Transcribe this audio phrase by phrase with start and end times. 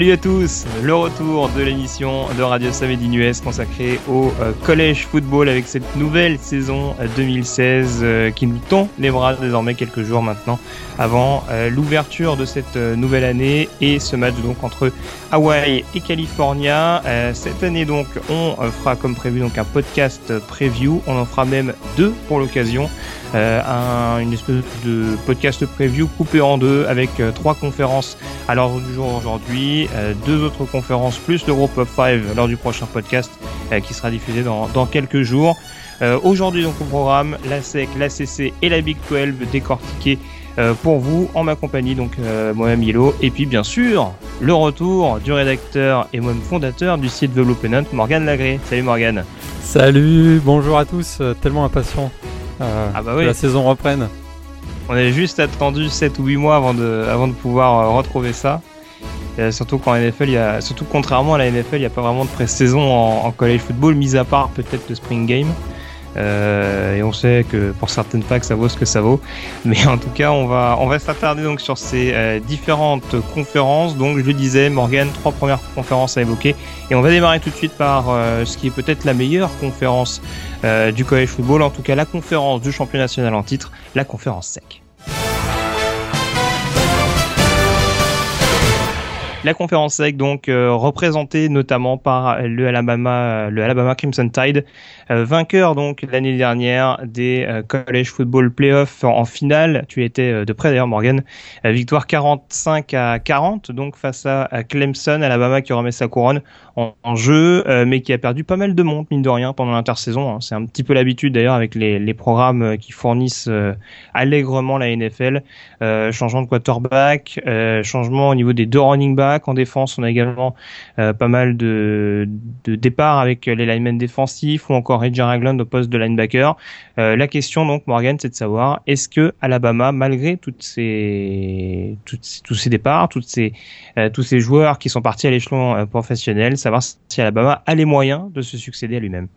[0.00, 5.04] Salut à tous, le retour de l'émission de Radio Samedi US consacrée au euh, collège
[5.04, 10.02] football avec cette nouvelle saison 2016 euh, euh, qui nous tend les bras désormais quelques
[10.02, 10.58] jours maintenant
[10.98, 14.90] avant l'ouverture de cette nouvelle année et ce match donc entre
[15.32, 17.02] Hawaï et California.
[17.32, 21.72] cette année donc on fera comme prévu donc un podcast preview, on en fera même
[21.96, 22.90] deux pour l'occasion.
[23.32, 28.16] Un, une espèce de podcast preview coupé en deux avec trois conférences
[28.48, 32.48] à l'ordre du jour aujourd'hui euh, deux autres conférences plus le groupe of five lors
[32.48, 33.30] du prochain podcast
[33.72, 35.56] euh, qui sera diffusé dans, quelques jours.
[36.02, 40.18] Euh, aujourd'hui donc au programme la SEC, la CC et la Big 12 décortiqués
[40.82, 42.18] pour vous en ma compagnie donc
[42.54, 47.32] moi-même Yellow et puis bien sûr le retour du rédacteur et moi-même fondateur du site
[47.32, 48.58] The Blue Pennant Morgan Lagré.
[48.68, 49.24] Salut Morgan.
[49.62, 52.10] Salut, bonjour à tous, tellement impatient
[52.60, 54.08] ah bah que la saison reprenne.
[54.88, 58.60] On avait juste attendu 7 ou 8 mois avant de, avant de pouvoir retrouver ça.
[59.38, 61.90] Euh, surtout qu'en NFL, il y a, surtout contrairement à la NFL, il n'y a
[61.90, 65.48] pas vraiment de pré-saison en, college football, mis à part peut-être le spring game.
[66.16, 69.20] Euh, et on sait que pour certaines packs ça vaut ce que ça vaut.
[69.64, 73.96] Mais en tout cas, on va, on va s'attarder donc sur ces euh, différentes conférences.
[73.96, 76.54] Donc, je disais, Morgan, trois premières conférences à évoquer.
[76.90, 78.06] Et on va démarrer tout de suite par
[78.44, 80.20] ce qui est peut-être la meilleure conférence
[80.94, 84.48] du college football, en tout cas la conférence du champion national en titre, la conférence
[84.48, 84.82] SEC.
[89.42, 94.66] La conférence SEC donc euh, représentée notamment par le Alabama, le Alabama Crimson Tide,
[95.10, 99.86] euh, vainqueur donc l'année dernière des euh, College Football Playoffs en, finale.
[99.88, 101.22] Tu étais de près d'ailleurs Morgan.
[101.64, 106.42] victoire 45 à 40 donc face à, Clemson, Alabama qui remet sa couronne
[106.76, 110.34] en, jeu, mais qui a perdu pas mal de monde mine de rien pendant l'intersaison.
[110.34, 110.38] Hein.
[110.40, 113.50] C'est un petit peu l'habitude d'ailleurs avec les, les, programmes qui fournissent
[114.14, 115.42] allègrement la NFL.
[116.10, 117.40] changement de quarterback,
[117.82, 120.54] changement au niveau des deux running backs en défense, on a également
[120.98, 122.28] euh, pas mal de,
[122.66, 126.56] départs avec les linemen défensifs ou encore Reggie Ragland au poste de linebacker.
[126.98, 132.54] Euh, la question donc, Morgan, c'est de savoir est-ce que Alabama, malgré toutes ces, tous
[132.54, 137.62] ces départs, euh, tous ces joueurs qui sont partis à l'échelon professionnel, savoir si Alabama
[137.66, 139.28] a les moyens de se succéder à lui-même?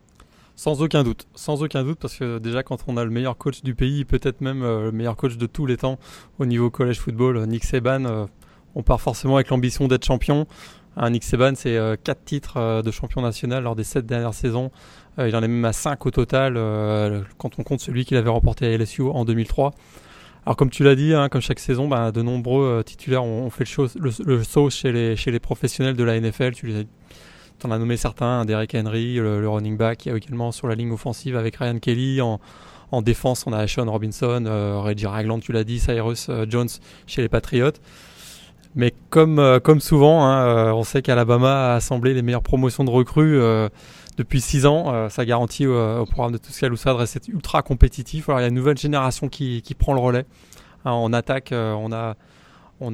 [0.56, 3.64] Sans aucun doute, sans aucun doute, parce que déjà quand on a le meilleur coach
[3.64, 5.98] du pays, peut-être même le meilleur coach de tous les temps
[6.38, 8.28] au niveau college football, Nick Saban,
[8.76, 10.48] on part forcément avec l'ambition d'être champion.
[10.96, 14.34] Un Nick Saban, c'est 4 euh, titres euh, de champion national lors des 7 dernières
[14.34, 14.72] saisons.
[15.18, 16.54] Euh, il en est même à 5 au total
[17.38, 19.72] quand on compte celui qu'il avait remporté à LSU en 2003.
[20.46, 23.66] Alors comme tu l'as dit, hein, comme chaque saison, bah, de nombreux titulaires ont, fait
[23.78, 26.52] le, le, saut chez les, chez les professionnels de la NFL.
[26.54, 26.68] Tu
[27.64, 30.68] en as nommé certains, hein, Derek Henry, le, running back, il y a également sur
[30.68, 32.20] la ligne offensive avec Ryan Kelly.
[32.20, 32.42] En,
[32.92, 34.44] en défense, on a Sean Robinson,
[34.84, 36.68] Reggie Ragland, tu l'as dit, Cyrus Jones
[37.08, 37.72] chez les Patriots.
[38.76, 42.84] Mais comme, euh, comme souvent, hein, euh, on sait qu'Alabama a assemblé les meilleures promotions
[42.84, 43.70] de recrues euh,
[44.18, 45.10] depuis 6 ans.
[45.10, 48.30] ça garantit au programme de Tuscaloosa de rester ultra compétitif.
[48.30, 50.26] Alors il y a une nouvelle génération qui, prend le relais.
[50.86, 52.16] Hein, en attaque, on a,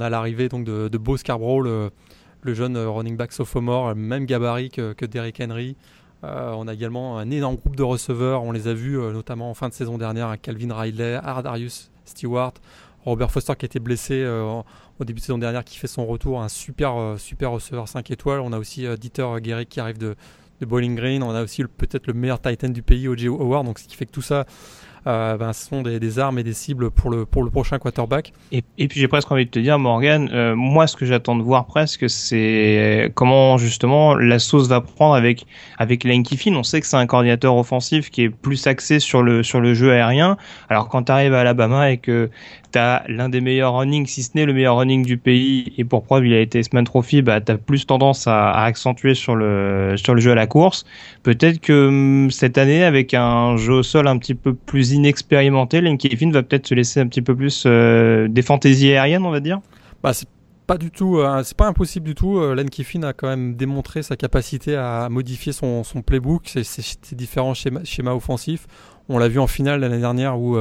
[0.09, 5.41] l'arrivée de, de Bo Scarborough, le, jeune running back sophomore, même gabarit que, que Derrick
[5.41, 5.75] Henry.
[6.23, 8.43] on a également un énorme groupe de receveurs.
[8.43, 12.53] On les a vus notamment en fin de saison dernière à Calvin Riley, Ardarius Stewart,
[13.03, 14.26] Robert Foster qui était blessé
[14.99, 18.11] au début de saison dernière qui fait son retour, un super, euh, super receveur 5
[18.11, 18.41] étoiles.
[18.41, 20.16] On a aussi euh, Dieter Guéry qui arrive de,
[20.59, 21.23] de Bowling Green.
[21.23, 23.28] On a aussi peut-être le meilleur Titan du pays, O.J.
[23.28, 23.66] Howard.
[23.66, 24.46] Donc ce qui fait que tout ça,
[25.07, 28.34] euh, ben, ce sont des, armes et des cibles pour le, pour le prochain quarterback.
[28.51, 31.43] Et, puis j'ai presque envie de te dire, Morgan, euh, moi ce que j'attends de
[31.43, 35.46] voir presque, c'est comment justement la sauce va prendre avec,
[35.78, 36.55] avec Lane Kiffin.
[36.55, 39.73] On sait que c'est un coordinateur offensif qui est plus axé sur le, sur le
[39.73, 40.37] jeu aérien.
[40.69, 42.29] Alors quand tu arrives à Alabama et que
[42.72, 46.03] t'as l'un des meilleurs running, si ce n'est le meilleur running du pays, et pour
[46.03, 49.95] preuve il a été semaine Trophy, bah t'as plus tendance à, à, accentuer sur le
[49.97, 50.85] sur le jeu à la course.
[51.23, 55.82] Peut-être que hum, cette année, avec un jeu au sol un petit peu plus inexpérimenté,
[55.82, 59.32] Lane Kiffin va peut-être se laisser un petit peu plus euh, des fantaisies aériennes, on
[59.32, 59.59] va dire?
[60.03, 60.28] Bah c'est
[60.68, 62.38] pas du tout, euh, c'est pas impossible du tout.
[62.38, 67.53] Euh, Lane Kiffin a quand même démontré sa capacité à modifier son, playbook, ses, différents
[67.53, 68.68] schémas, schémas offensifs.
[69.09, 70.56] On l'a vu en finale l'année dernière où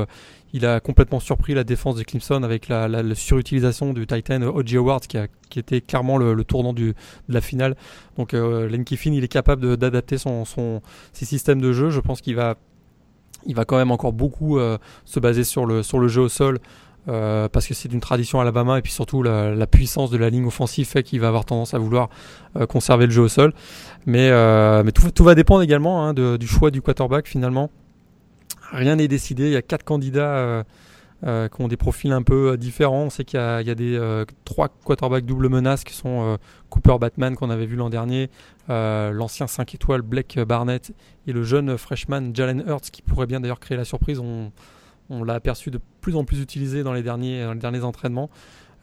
[0.52, 4.76] il a complètement surpris la défense de Clemson avec la, surutilisation du Titan O.J.
[4.76, 6.94] Howard qui, a, qui était clairement le, tournant de
[7.28, 7.76] la finale.
[8.16, 10.80] Donc euh, Len Kiffin, il est capable d'adapter son, son,
[11.12, 11.90] ses systèmes de jeu.
[11.90, 12.56] Je pense qu'il va,
[13.46, 16.28] il va quand même encore beaucoup euh, se baser sur le, sur le jeu au
[16.28, 16.58] sol.
[17.08, 20.28] Euh, parce que c'est une tradition à Alabama et puis surtout la, puissance de la
[20.28, 22.10] ligne offensive fait qu'il va avoir tendance à vouloir
[22.56, 23.54] euh, conserver le jeu au sol.
[24.04, 24.30] Mais,
[24.82, 27.70] mais tout, tout, va dépendre également hein, de, du choix du quarterback finalement.
[28.72, 29.46] Rien n'est décidé.
[29.46, 30.64] Il y a quatre candidats
[31.24, 33.04] euh, euh, qui ont des profils un peu différents.
[33.04, 36.38] On sait qu'il y, a des trois quarterbacks double menace qui sont
[36.70, 38.30] Cooper Batman qu'on avait vu l'an dernier,
[38.68, 40.92] l'ancien 5 étoiles Blake Barnett
[41.26, 44.20] et le jeune freshman Jalen Hurts qui pourrait bien d'ailleurs créer la surprise.
[44.20, 48.30] On, l'a aperçu de plus en plus utilisé dans les derniers, dans les derniers entraînements.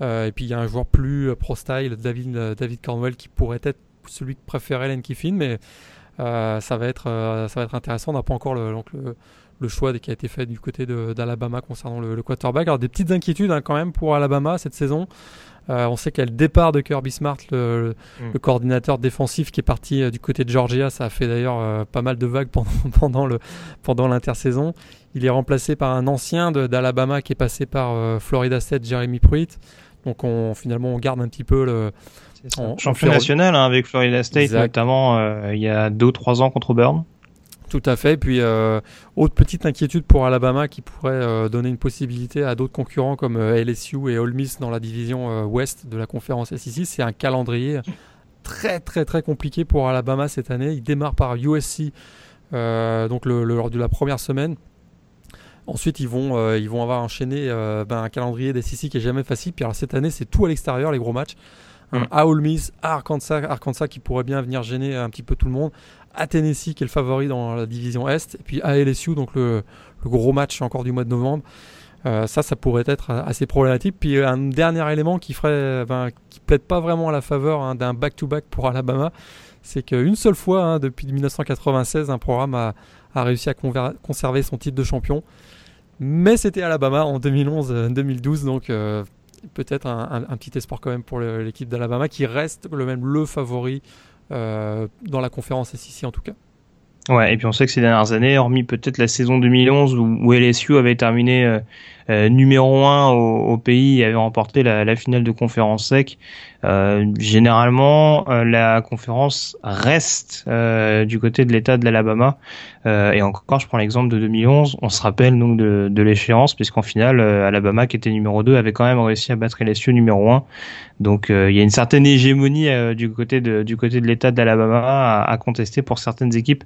[0.01, 3.79] et puis il y a un joueur plus pro-style, David, David Cornwell, qui pourrait être
[4.07, 5.59] celui que préférait Len Kiffin, mais
[6.19, 8.11] euh, ça, va être, euh, ça va être intéressant.
[8.11, 9.15] On n'a pas encore le, le,
[9.67, 12.67] choix qui a été fait du côté d'Alabama concernant le, quarterback.
[12.67, 15.07] Alors des petites inquiétudes hein, quand même pour Alabama cette saison.
[15.67, 18.37] Euh, on sait a le départ de Kirby Smart, le, mm.
[18.37, 20.91] coordinateur défensif qui est parti du côté de Georgia.
[20.91, 22.69] Ça a fait d'ailleurs pas mal de vagues pendant,
[22.99, 23.39] pendant, le,
[23.81, 24.73] pendant l'intersaison.
[25.15, 29.57] Il est remplacé par un ancien d'Alabama qui est passé par Florida State, Jeremy Pruitt.
[30.05, 31.91] Donc on, finalement on garde un petit peu le,
[32.77, 36.51] champion national hein, avec Florida State, notamment euh, il y a 2 ou 3 ans
[36.51, 37.03] contre Burn.
[37.75, 38.15] Tout à fait.
[38.15, 38.79] Puis, euh,
[39.17, 43.37] autre petite inquiétude pour Alabama qui pourrait euh, donner une possibilité à d'autres concurrents comme
[43.37, 47.81] LSU et Ole Miss dans la division ouest de la conférence SEC, c'est un calendrier
[48.43, 50.71] très très très compliqué pour Alabama cette année.
[50.71, 51.91] Il démarre par USC
[52.53, 54.55] donc le, lors de la première semaine.
[55.67, 59.25] Ensuite, ils vont, ils vont avoir enchaîné ben, un calendrier des SEC qui est jamais
[59.25, 59.51] facile.
[59.51, 61.35] Puis alors cette année, c'est tout à l'extérieur, les gros matchs.
[61.91, 62.03] Mm.
[62.11, 65.45] à Ole Miss, à Arkansas, Arkansas qui pourrait bien venir gêner un petit peu tout
[65.45, 65.71] le monde,
[66.15, 69.35] à Tennessee qui est le favori dans la division Est, et puis à LSU, donc
[69.35, 69.63] le,
[70.03, 71.43] gros match encore du mois de novembre.
[72.05, 73.95] Euh, ça, ça pourrait être assez problématique.
[73.99, 76.09] Puis un dernier élément qui ferait, ben,
[76.45, 79.11] plaide pas vraiment à la faveur hein, d'un back-to-back pour Alabama,
[79.63, 82.73] c'est qu'une seule fois hein, depuis 1996, un programme a,
[83.15, 85.23] réussi à conserver son titre de champion.
[85.99, 89.03] Mais c'était Alabama en 2011-2012, donc euh,
[89.53, 93.81] peut-être un, petit espoir quand même pour l'équipe d'Alabama qui reste le même le favori
[93.81, 96.33] euh, dans la conférence SEC en tout cas.
[97.09, 100.33] Ouais, et puis on sait que ces dernières années, hormis peut-être la saison 2011 où,
[100.33, 101.59] LSU avait terminé euh, euh,
[102.09, 106.17] numéro 1 au, pays et avait remporté la, la, finale de conférence sec,
[106.63, 112.37] euh, généralement la conférence reste du côté de l'État de l'Alabama.
[112.85, 116.81] et encore, je prends l'exemple de 2011, on se rappelle donc de, de l'échéance, puisqu'en
[116.81, 120.43] finale, Alabama qui était numéro 2 avait quand même réussi à battre LSU numéro 1.
[120.99, 124.79] Donc il y a une certaine hégémonie du côté de du côté de l'État d'Alabama
[124.79, 126.63] à, à contester pour certaines équipes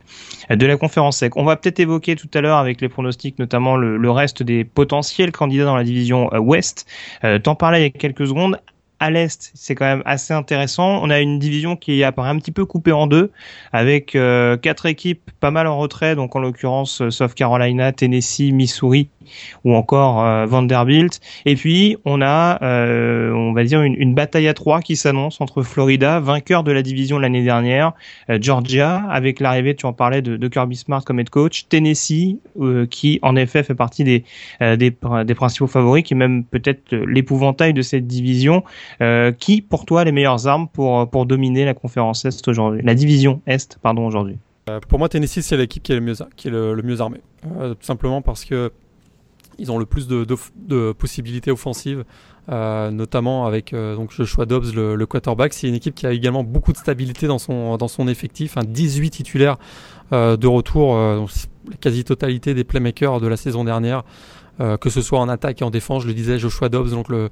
[0.50, 1.36] de la conférence sec.
[1.36, 5.29] On va peut-être évoquer tout à l'heure avec les pronostics, notamment le, reste des potentiels
[5.32, 6.86] candidats dans la division euh, Ouest.
[7.24, 8.60] Euh, T'en parlais il y a quelques secondes
[9.00, 11.00] à l'est, c'est quand même assez intéressant.
[11.02, 13.32] On a une division qui apparaît un petit peu coupée en deux,
[13.72, 18.52] avec euh, quatre équipes pas mal en retrait, donc en l'occurrence euh, South Carolina, Tennessee,
[18.52, 19.08] Missouri
[19.64, 21.22] ou encore euh, Vanderbilt.
[21.46, 26.20] Et puis on a, on va dire, une, bataille à trois qui s'annonce entre Florida,
[26.20, 27.94] vainqueur de la division l'année dernière,
[28.28, 32.38] Georgia, avec l'arrivée, tu en parlais, de, Kirby Smart comme head coach, Tennessee,
[32.90, 34.24] qui en effet fait partie des,
[34.60, 34.92] des,
[35.26, 38.64] des principaux favoris, qui est même peut-être l'épouvantail de cette division.
[39.02, 42.96] Euh, qui, pour toi, les meilleures armes pour, pour dominer la conférence Est aujourd'hui La
[42.96, 44.38] division Est, pardon, aujourd'hui?
[44.70, 47.22] Euh, Pour moi, Tennessee, c'est l'équipe qui est le mieux, armée.
[47.60, 48.72] Euh, tout simplement parce que
[49.58, 52.06] ils ont le plus de, de, possibilités offensives,
[52.48, 55.52] notamment avec donc Joshua Dobbs, le, quarterback.
[55.52, 58.56] C'est une équipe qui a également beaucoup de stabilité dans son, dans son effectif.
[58.56, 59.58] Un 18 titulaires
[60.14, 64.06] de retour, la quasi-totalité des playmakers de la saison dernière,
[64.60, 66.04] que ce soit en attaque et en défense.
[66.04, 67.30] Je le disais, Joshua Dobbs, donc le,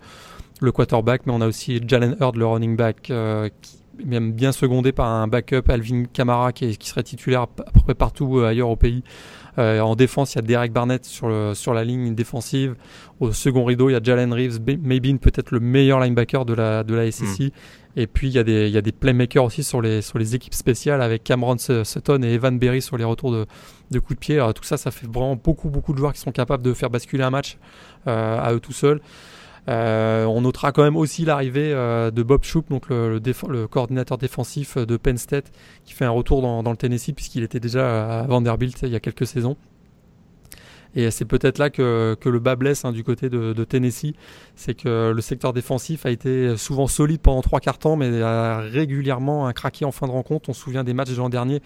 [0.61, 4.31] le quarterback, mais on a aussi Jalen Hurd, le running back, euh, qui est même
[4.31, 8.47] bien secondé par un backup, Alvin Kamara, qui, serait titulaire à peu près partout euh,
[8.47, 9.03] ailleurs au pays.
[9.57, 12.75] Euh, en défense, il y a Derek Barnett sur, le, sur la ligne défensive.
[13.19, 16.83] Au second rideau, il y a Jalen Reeves, maybe peut-être le meilleur linebacker de la,
[16.83, 17.39] de la SEC.
[17.39, 17.49] Hmm.
[17.95, 20.19] Et puis, il y, a des, il y a des playmakers aussi sur les, sur
[20.19, 23.47] les équipes spéciales avec Cameron Sutton et Evan Berry sur les retours de,
[23.89, 24.35] de coups de pied.
[24.35, 26.91] Alors, tout ça, ça fait vraiment beaucoup, beaucoup de joueurs qui sont capables de faire
[26.91, 27.57] basculer un match
[28.05, 29.01] à eux tout seuls.
[29.69, 34.17] Euh, on notera quand même aussi l'arrivée euh, de Bob Shoop, donc le, le, coordinateur
[34.17, 35.51] défensif de Penn State,
[35.83, 38.99] qui fait un retour dans, le Tennessee puisqu'il était déjà à Vanderbilt il y a
[38.99, 39.57] quelques saisons.
[40.95, 44.13] Et c'est peut-être là que, le bas blesse hein, du côté de, Tennessee.
[44.55, 48.61] C'est que le secteur défensif a été souvent solide pendant trois quarts temps, mais a
[48.61, 50.49] régulièrement craqué en fin de rencontre.
[50.49, 51.61] On se souvient des matchs de l'an dernier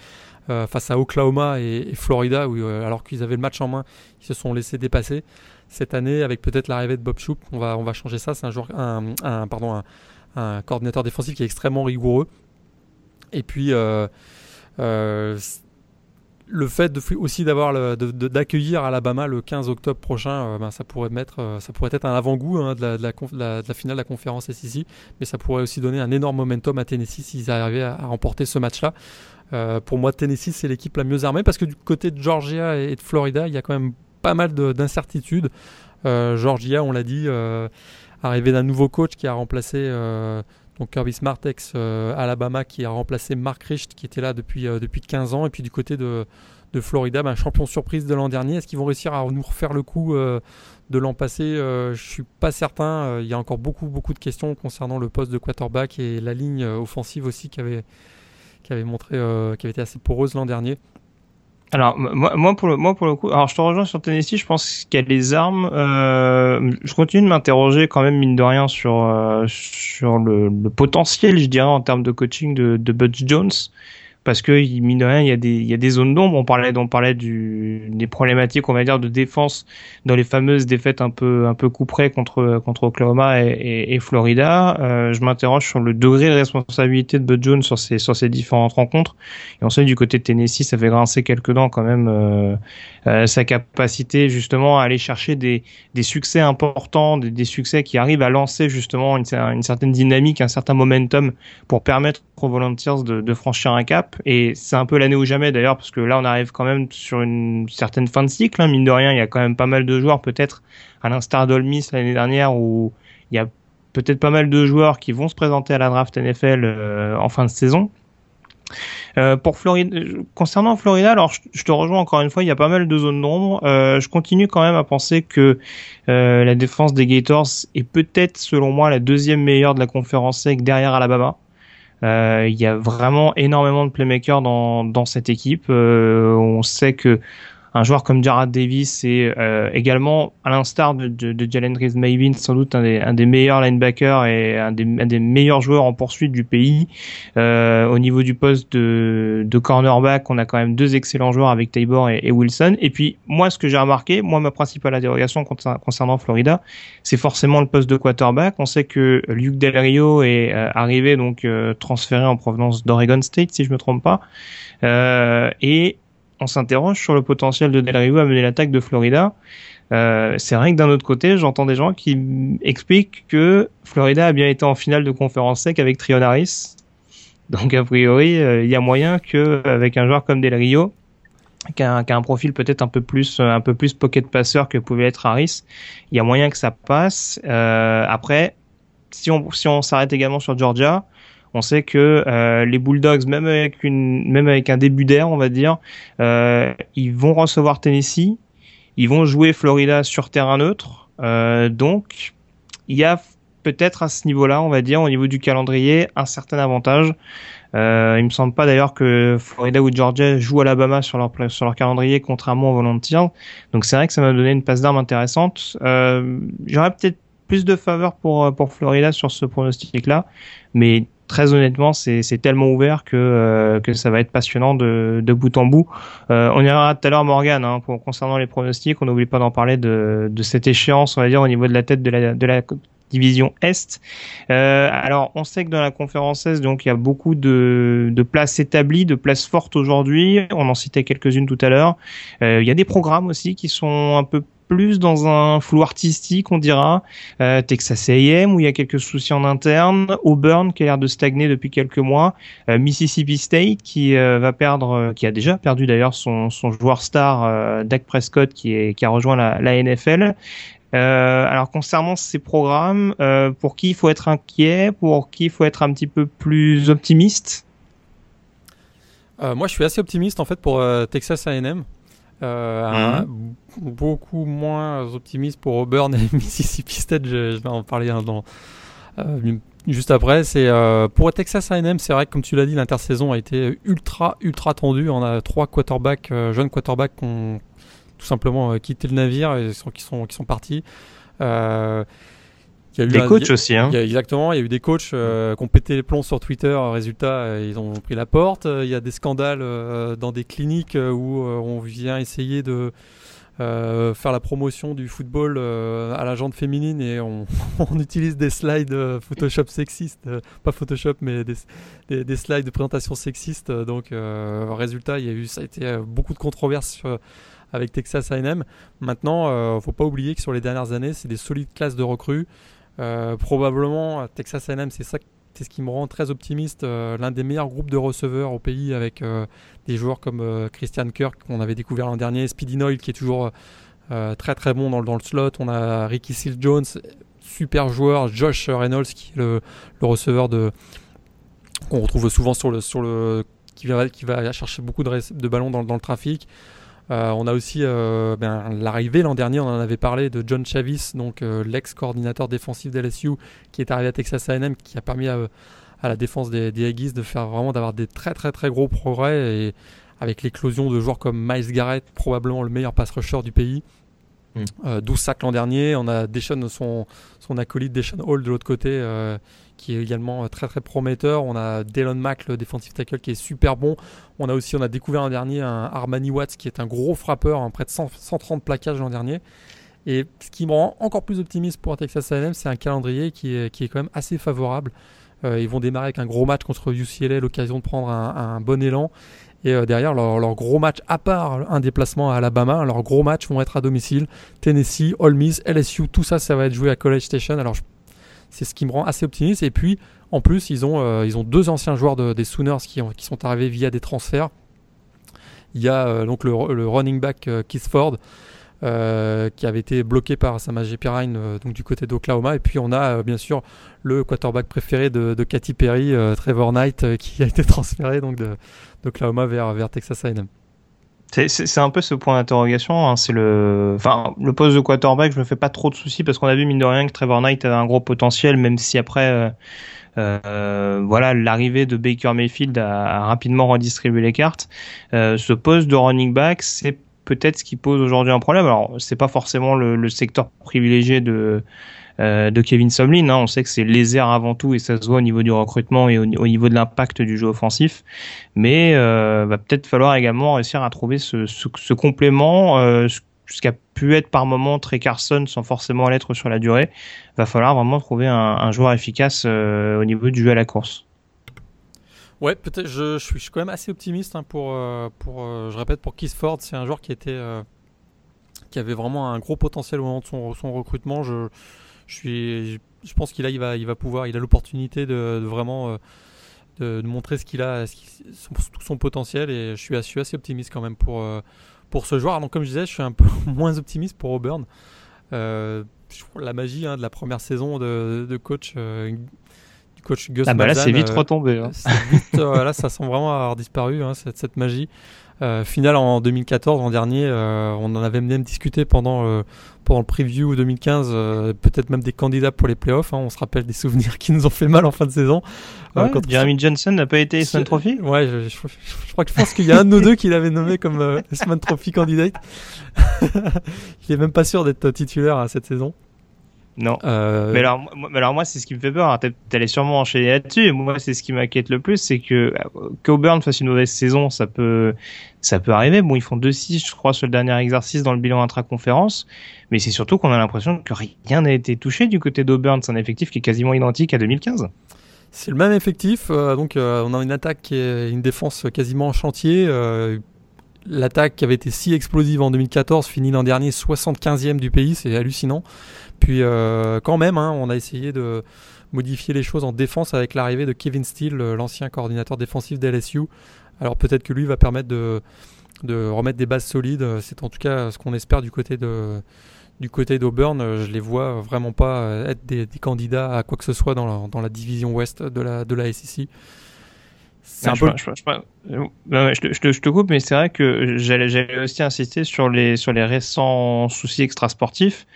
[0.49, 3.85] euh, face à Oklahoma et, Florida, où, alors qu'ils avaient le match en main,
[4.19, 5.23] ils se sont laissés dépasser
[5.71, 7.39] cette année avec peut-être l'arrivée de Bob Shoop.
[7.53, 8.33] On va, on va changer ça.
[8.33, 9.81] C'est un, un,
[10.35, 12.27] un, coordinateur défensif qui est extrêmement rigoureux.
[13.31, 14.05] Et puis, euh,
[14.79, 15.39] euh,
[16.45, 21.09] le fait de, aussi d'avoir d'accueillir Alabama le 15 octobre prochain, euh, ben, ça pourrait
[21.09, 24.51] mettre, ça pourrait être un avant-goût hein, de, la, de, la, finale de la conférence
[24.51, 24.85] SEC,
[25.21, 28.59] mais ça pourrait aussi donner un énorme momentum à Tennessee s'ils arrivaient à, remporter ce
[28.59, 28.93] match-là.
[29.85, 32.97] pour moi, Tennessee, c'est l'équipe la mieux armée parce que du côté de Georgia et
[32.97, 35.49] de Florida, il y a quand même pas mal d'incertitudes.
[36.03, 37.27] Georgia, on l'a dit,
[38.23, 39.89] arrivé d'un nouveau coach qui a remplacé
[40.79, 45.01] donc Kirby Smart ex Alabama qui a remplacé Mark Richt qui était là depuis, depuis
[45.01, 45.45] 15 ans.
[45.45, 46.25] Et puis du côté de,
[46.79, 48.55] Florida, ben, champion surprise de l'an dernier.
[48.55, 51.43] Est-ce qu'ils vont réussir à nous refaire le coup de l'an passé?
[51.43, 53.19] Je suis pas certain.
[53.19, 56.33] Il y a encore beaucoup, beaucoup de questions concernant le poste de quarterback et la
[56.33, 57.83] ligne offensive aussi qui avait,
[58.63, 59.17] qui avait montré,
[59.59, 60.79] qui avait été assez poreuse l'an dernier.
[61.73, 64.35] Alors moi, moi pour le moi pour le coup, alors je te rejoins sur Tennessee,
[64.35, 65.69] je pense qu'il y a les armes.
[65.71, 71.39] Euh, je continue de m'interroger quand même mine de rien sur euh, sur le, potentiel,
[71.39, 73.51] je dirais en termes de coaching de, de Jones
[74.23, 76.37] parce que mine de rien, il y a des il y a des zones d'ombre.
[76.37, 79.65] On parlait on parlait du des problématiques, on va dire, de défense
[80.05, 84.77] dans les fameuses défaites un peu un peu couperées contre contre Oklahoma et, et, Florida.
[84.79, 88.29] Euh, je m'interroge sur le degré de responsabilité de Bud Jones sur ces sur ces
[88.29, 89.15] différentes rencontres.
[89.61, 92.55] Et on sait du côté de Tennessee, ça fait grincer quelques dents quand même euh,
[93.07, 95.63] euh, sa capacité justement à aller chercher des
[95.95, 100.41] des succès importants, des, des succès qui arrivent à lancer justement une, une certaine dynamique,
[100.41, 101.31] un certain momentum
[101.67, 105.25] pour permettre aux Volunteers de, de franchir un cap et c'est un peu l'année ou
[105.25, 108.61] jamais d'ailleurs parce que là on arrive quand même sur une certaine fin de cycle.
[108.61, 108.67] Hein.
[108.67, 110.63] Mine de rien, il y a quand même pas mal de joueurs, peut-être
[111.01, 112.93] à l'instar d'Olmis l'année dernière où
[113.31, 113.47] il y a
[113.93, 117.29] peut-être pas mal de joueurs qui vont se présenter à la draft NFL euh, en
[117.29, 117.89] fin de saison.
[119.17, 122.55] Euh, pour Floride, concernant Florida, alors je, te rejoins encore une fois, il y a
[122.55, 123.61] pas mal de zones d'ombre.
[123.65, 125.59] Euh, je continue quand même à penser que
[126.07, 130.61] la défense des Gators est peut-être, selon moi, la deuxième meilleure de la conférence SEC
[130.61, 131.35] derrière Alabama.
[132.03, 135.65] Euh, il y a vraiment énormément de playmakers dans, dans cette équipe.
[135.69, 137.19] Euh, on sait que
[137.73, 141.95] un joueur comme Jared Davis est euh, également, à l'instar de, de, de Jalen Reese
[141.95, 145.61] Mavin, sans doute un des, un des meilleurs linebackers et un des, un des meilleurs
[145.61, 146.87] joueurs en poursuite du pays.
[147.37, 151.49] Euh, au niveau du poste de, de cornerback, on a quand même deux excellents joueurs
[151.49, 152.75] avec Tabor et, et Wilson.
[152.79, 156.61] Et puis moi, ce que j'ai remarqué, moi ma principale interrogation concernant Florida,
[157.03, 158.55] c'est forcément le poste de quarterback.
[158.59, 163.21] On sait que Luke Del Rio est euh, arrivé donc euh, transféré en provenance d'Oregon
[163.21, 164.19] State, si je me trompe pas.
[164.83, 165.97] Euh, et
[166.41, 169.33] on s'interroge sur le potentiel de Del Rio à mener l'attaque de Florida.
[169.93, 172.17] Euh, c'est vrai que d'un autre côté, j'entends des gens qui
[172.61, 176.75] expliquent que Florida a bien été en finale de conférence sec avec Trion Harris.
[177.49, 180.93] Donc a priori, euh, il y a moyen que avec un joueur comme Del Rio,
[181.75, 185.05] qui a, un profil peut-être un peu plus un peu plus pocket passeur que pouvait
[185.05, 185.63] être Harris,
[186.11, 187.39] il y a moyen que ça passe.
[187.45, 188.55] Euh, après,
[189.11, 191.05] si on si on s'arrête également sur Georgia,
[191.53, 195.37] on sait que euh, les Bulldogs, même avec une, même avec un début d'air, on
[195.37, 195.77] va dire,
[196.19, 198.37] euh, ils vont recevoir Tennessee,
[198.97, 201.09] ils vont jouer Florida sur terrain neutre.
[201.21, 202.33] Euh, donc,
[202.87, 203.21] il y a
[203.63, 207.13] peut-être à ce niveau-là, on va dire, au niveau du calendrier, un certain avantage.
[207.73, 211.65] Euh, il me semble pas d'ailleurs que Florida ou Georgia jouent Alabama sur leur sur
[211.65, 213.27] leur calendrier, contrairement aux Volunteers.
[213.71, 215.77] Donc c'est vrai que ça m'a donné une passe d'armes intéressante.
[215.81, 217.17] Euh, J'aurais peut-être
[217.47, 220.25] plus de faveur pour pour Florida sur ce pronostic-là,
[220.73, 225.55] mais très honnêtement, c'est tellement ouvert que, euh, que ça va être passionnant de, bout
[225.55, 225.87] en bout.
[226.29, 229.01] Euh, on ira tout à l'heure Morgan hein, concernant les pronostics.
[229.01, 231.83] On n'oublie pas d'en parler de, cette échéance, on va dire, au niveau de la
[231.83, 232.61] tête de la,
[233.11, 234.01] division Est.
[234.49, 238.09] Euh, alors, on sait que dans la conférence Est, donc il y a beaucoup de,
[238.11, 240.39] de places établies, de places fortes aujourd'hui.
[240.51, 241.95] On en citait quelques-unes tout à l'heure.
[242.41, 245.83] Euh, il y a des programmes aussi qui sont un peu plus dans un flou
[245.83, 247.03] artistique, on dira.
[247.41, 250.97] Euh, Texas A&M où il y a quelques soucis en interne, Auburn qui a l'air
[250.97, 252.35] de stagner depuis quelques mois,
[252.69, 257.83] euh, Mississippi State qui euh, va perdre, qui a déjà perdu d'ailleurs son, joueur star
[257.83, 260.35] Dak Prescott qui, a rejoint la NFL.
[260.93, 263.13] alors concernant ces programmes,
[263.59, 266.89] pour qui il faut être inquiet, pour qui il faut être un petit peu plus
[266.89, 267.65] optimiste?
[269.41, 271.83] Moi, je suis assez optimiste en fait pour Texas A&M.
[272.43, 273.55] Euh, mhm.
[273.77, 277.25] beaucoup moins optimiste pour Auburn et Mississippi State.
[277.25, 278.43] Je, vais en parler dans,
[279.19, 279.57] euh,
[279.87, 280.43] juste après.
[280.43, 283.79] C'est euh, pour Texas A&M, c'est vrai que comme tu l'as dit, l'intersaison a été
[283.85, 285.09] ultra ultra tendue.
[285.09, 287.59] On a trois quarterbacks, jeunes quarterbacks qui ont
[288.17, 290.83] tout simplement quitté le navire et qui sont qui sont partis.
[292.97, 293.75] Il y a eu des coachs aussi.
[293.75, 293.89] Hein.
[293.91, 296.03] Il y a, exactement, il y a eu des coachs euh, qui ont pété les
[296.03, 296.77] plombs sur Twitter.
[296.91, 298.65] Résultat, euh, ils ont pris la porte.
[298.65, 302.91] Il y a des scandales euh, dans des cliniques où on vient essayer de
[303.59, 307.45] faire la promotion du football à la jante féminine et on,
[307.91, 310.27] on utilise des slides Photoshop sexistes,
[310.63, 311.53] pas Photoshop, mais des,
[312.07, 313.71] des, des, slides de présentation sexistes.
[313.71, 317.03] Donc, résultat, il y a eu, ça a été beaucoup de controverses
[317.71, 318.63] avec Texas A&M.
[318.99, 322.47] Maintenant, faut pas oublier que sur les dernières années, c'est des solides classes de recrues.
[322.99, 325.17] Euh, probablement, Texas A&M, c'est ça
[325.59, 326.83] ce qui me rend très optimiste.
[326.83, 329.45] Euh, l'un des meilleurs groupes de receveurs au pays avec euh,
[329.85, 333.51] des joueurs comme Christian Kirk qu'on avait découvert l'an dernier, Speedy Noyle qui est toujours
[334.09, 335.51] très très bon dans, le slot.
[335.59, 336.85] On a Ricky Seal Jones,
[337.39, 338.27] super joueur.
[338.27, 339.61] Josh Reynolds, qui est le,
[340.01, 340.71] receveur de
[341.89, 343.43] qu'on retrouve souvent sur le
[343.75, 346.47] qui va qui chercher beaucoup de, de ballons dans le trafic.
[347.11, 350.65] Euh, on a aussi euh, ben, l'arrivée l'an dernier, on en avait parlé de John
[350.65, 353.31] Chavis, donc euh, l'ex-coordinateur défensif d'LSU,
[353.73, 355.49] qui est arrivé à Texas A&M, qui a permis à,
[356.03, 359.55] la défense des, des Aggies de faire vraiment d'avoir des très très très gros progrès
[359.55, 359.75] et
[360.21, 363.83] avec l'éclosion de joueurs comme Miles Garrett, probablement le meilleur pass rusher du pays.
[364.55, 365.15] 12 mm.
[365.15, 365.95] sacs l'an dernier.
[365.95, 367.05] On a Deshaun, son,
[367.39, 368.89] son acolyte Deshaun Hall de l'autre côté,
[369.77, 371.43] qui est également très très prometteur.
[371.45, 373.95] On a Delon Mack, le defensive tackle, qui est super bon.
[374.39, 377.15] On a aussi, on a découvert l'an dernier un Armani Watts, qui est un gros
[377.15, 379.39] frappeur, près de 130 plaquages l'an dernier.
[380.05, 383.55] Et ce qui me rend encore plus optimiste pour Texas A&M, c'est un calendrier qui
[383.55, 384.91] est, qui est quand même assez favorable.
[385.43, 388.81] Euh, ils vont démarrer avec un gros match contre UCLA, l'occasion de prendre un, bon
[388.81, 389.11] élan.
[389.63, 393.47] Et euh, derrière, leur, gros match, à part un déplacement à Alabama, leurs gros matchs
[393.47, 394.27] vont être à domicile.
[394.59, 397.57] Tennessee, Ole Miss, LSU, tout ça, ça va être joué à College Station.
[397.57, 397.75] Alors
[398.49, 399.63] c'est ce qui me rend assez optimiste.
[399.63, 399.99] Et puis,
[400.31, 403.45] en plus, ils ont, euh, ils ont deux anciens joueurs des Sooners qui, qui, sont
[403.45, 404.49] arrivés via des transferts.
[405.73, 408.17] Il y a euh, donc le, running back Keith Ford.
[408.81, 413.21] Qui avait été bloqué par Samaje Perrine donc du côté d'Oklahoma et puis on a
[413.21, 413.61] bien sûr
[414.01, 418.37] le quarterback préféré de, de Katy Perry Trevor Knight qui a été transféré donc
[419.03, 420.47] d'Oklahoma vers, Texas A&M
[421.47, 423.07] c'est un peu ce point d'interrogation.
[423.07, 423.15] Hein.
[423.15, 425.31] C'est le, enfin, le poste de quarterback.
[425.31, 427.11] Je me fais pas trop de soucis parce qu'on a vu mine de rien que
[427.11, 429.49] Trevor Knight avait un gros potentiel, même si après, euh,
[430.17, 434.67] euh, voilà, l'arrivée de Baker Mayfield a, rapidement redistribué les cartes.
[435.13, 438.65] Euh, ce poste de running back, c'est peut-être ce qui pose aujourd'hui un problème.
[438.65, 441.63] Alors, c'est pas forcément le, secteur privilégié de
[442.19, 443.29] euh, Kevin Somlin.
[443.29, 443.37] Hein.
[443.37, 446.09] On sait que c'est lézard avant tout et ça se voit au niveau du recrutement
[446.09, 448.03] et au, niveau de l'impact du jeu offensif.
[448.55, 452.79] Mais euh, va peut-être falloir également réussir à trouver ce, ce, complément.
[452.79, 453.07] Euh,
[453.51, 456.89] ce qui a pu être par moment très Carson sans forcément l'être sur la durée,
[457.37, 461.05] va falloir vraiment trouver un, joueur efficace euh, au niveau du jeu à la course.
[462.41, 462.87] Ouais, peut-être.
[462.87, 464.73] Je, je, suis, quand même assez optimiste hein, pour,
[465.19, 465.39] pour
[465.71, 466.57] je répète, pour Keith Ford.
[466.59, 467.39] C'est un joueur qui était,
[468.71, 471.21] qui avait vraiment un gros potentiel au moment de son, son recrutement.
[471.23, 471.49] Je,
[472.07, 475.41] je suis, je pense qu'il a, il va, il va pouvoir, il a l'opportunité de,
[475.43, 475.97] vraiment
[476.81, 480.35] euh, de, montrer ce qu'il a, son, tout son potentiel et je suis, assez, assez
[480.35, 481.41] optimiste quand même pour, euh,
[481.89, 482.39] pour ce joueur.
[482.39, 484.65] Donc comme je disais, je suis un peu moins optimiste pour Auburn.
[485.33, 485.83] Euh,
[486.35, 488.75] la magie hein, de la première saison de, coach
[490.03, 491.71] coach Gus ah bah là c'est vite retombé hein.
[492.33, 494.89] là ça semble vraiment avoir disparu hein, cette, cette, magie
[495.41, 499.41] euh, finale en 2014, en dernier, euh, on en avait même discuté pendant, euh,
[499.85, 501.09] pendant le preview 2015,
[501.59, 503.11] peut-être même des candidats pour les playoffs.
[503.11, 503.17] Hein.
[503.17, 505.41] on se rappelle des souvenirs qui nous ont fait mal en fin de saison.
[505.95, 508.55] quand Jeremy Johnson n'a pas été Eastman Trophy Ouais, je,
[509.13, 511.23] crois que je pense qu'il y a un de nous deux qui l'avait nommé comme
[511.31, 512.35] Eastman Trophy candidate.
[514.07, 515.95] Il est même pas sûr d'être titulaire à cette saison.
[516.77, 516.97] Non.
[517.03, 519.19] Euh, mais, alors, mais alors moi, c'est ce qui me fait peur.
[519.49, 520.67] T'allais sûrement enchaîner là-dessus.
[520.67, 523.89] Et moi, c'est ce qui m'inquiète le plus, c'est que euh, qu'Auburn fasse une mauvaise
[523.89, 524.93] saison, ça peut,
[525.41, 526.01] ça peut arriver.
[526.01, 529.27] Bon, ils font 2-6, je crois, sur le dernier exercice dans le bilan intra-conférence.
[529.69, 532.81] Mais c'est surtout qu'on a l'impression que rien n'a été touché du côté d'Auburn.
[532.81, 534.67] C'est un effectif qui est quasiment identique à 2015.
[535.31, 536.27] C'est le même effectif.
[536.29, 539.67] Euh, donc, on a une attaque est une défense quasiment en chantier.
[540.87, 545.15] L'attaque qui avait été si explosive en 2014 finit l'an dernier 75e du pays, c'est
[545.15, 545.63] hallucinant.
[546.19, 548.43] Puis euh, quand même, hein, on a essayé de
[548.91, 553.21] modifier les choses en défense avec l'arrivée de Kevin Steele, l'ancien coordinateur défensif d'LSU.
[553.79, 555.21] Alors peut-être que lui va permettre de,
[555.83, 557.19] remettre des bases solides.
[557.21, 560.59] C'est en tout cas ce qu'on espère du côté d'Auburn.
[560.83, 564.27] Je les vois vraiment pas être des, candidats à quoi que ce soit dans la,
[564.27, 566.27] dans la division ouest de la, de la SEC.
[567.43, 567.91] C'est un je, peu...
[567.97, 573.89] je, te, coupe, mais c'est vrai que j'allais aussi insister sur les, sur les récents
[573.89, 575.07] soucis extrasportifs.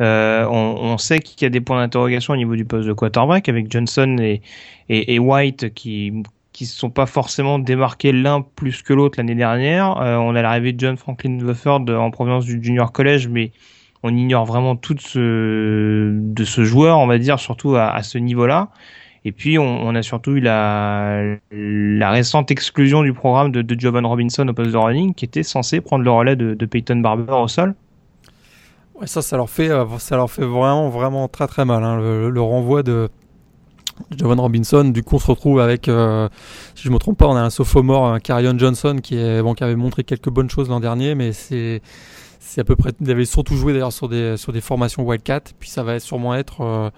[0.00, 2.92] Euh, on, on, sait qu'il y a des points d'interrogation au niveau du poste de
[2.92, 4.42] quarterback avec Johnson et,
[4.88, 6.12] et, et White qui
[6.52, 10.00] qui se sont pas forcément démarqués l'un plus que l'autre l'année dernière.
[10.00, 13.52] Euh, on a l'arrivée de John Franklin Bufford en provenance du Junior College, mais
[14.02, 18.02] on ignore vraiment tout de ce, de ce joueur, on va dire, surtout à, à
[18.02, 18.70] ce niveau-là.
[19.26, 21.40] Et puis, on, a surtout eu la,
[22.12, 26.04] récente exclusion du programme de, Jovan Robinson au poste de running, qui était censé prendre
[26.04, 27.74] le relais de, Peyton Barber au sol.
[28.94, 31.82] Ouais, ça, ça leur fait, euh, ça leur fait vraiment, vraiment très très mal.
[31.82, 31.96] Hein,
[32.30, 33.08] le, renvoi de
[34.16, 34.84] Jovan Robinson.
[34.84, 36.28] Du coup, on se retrouve avec, euh,
[36.76, 39.54] si je me trompe pas, on a un sophomore, un Carion Johnson, qui est bon,
[39.54, 41.82] qui avait montré quelques bonnes choses l'an dernier, mais c'est
[42.38, 42.92] c'est à peu près.
[43.00, 45.40] Il avait surtout joué d'ailleurs sur des sur des formations Wildcat.
[45.58, 46.90] Puis ça va sûrement être euh,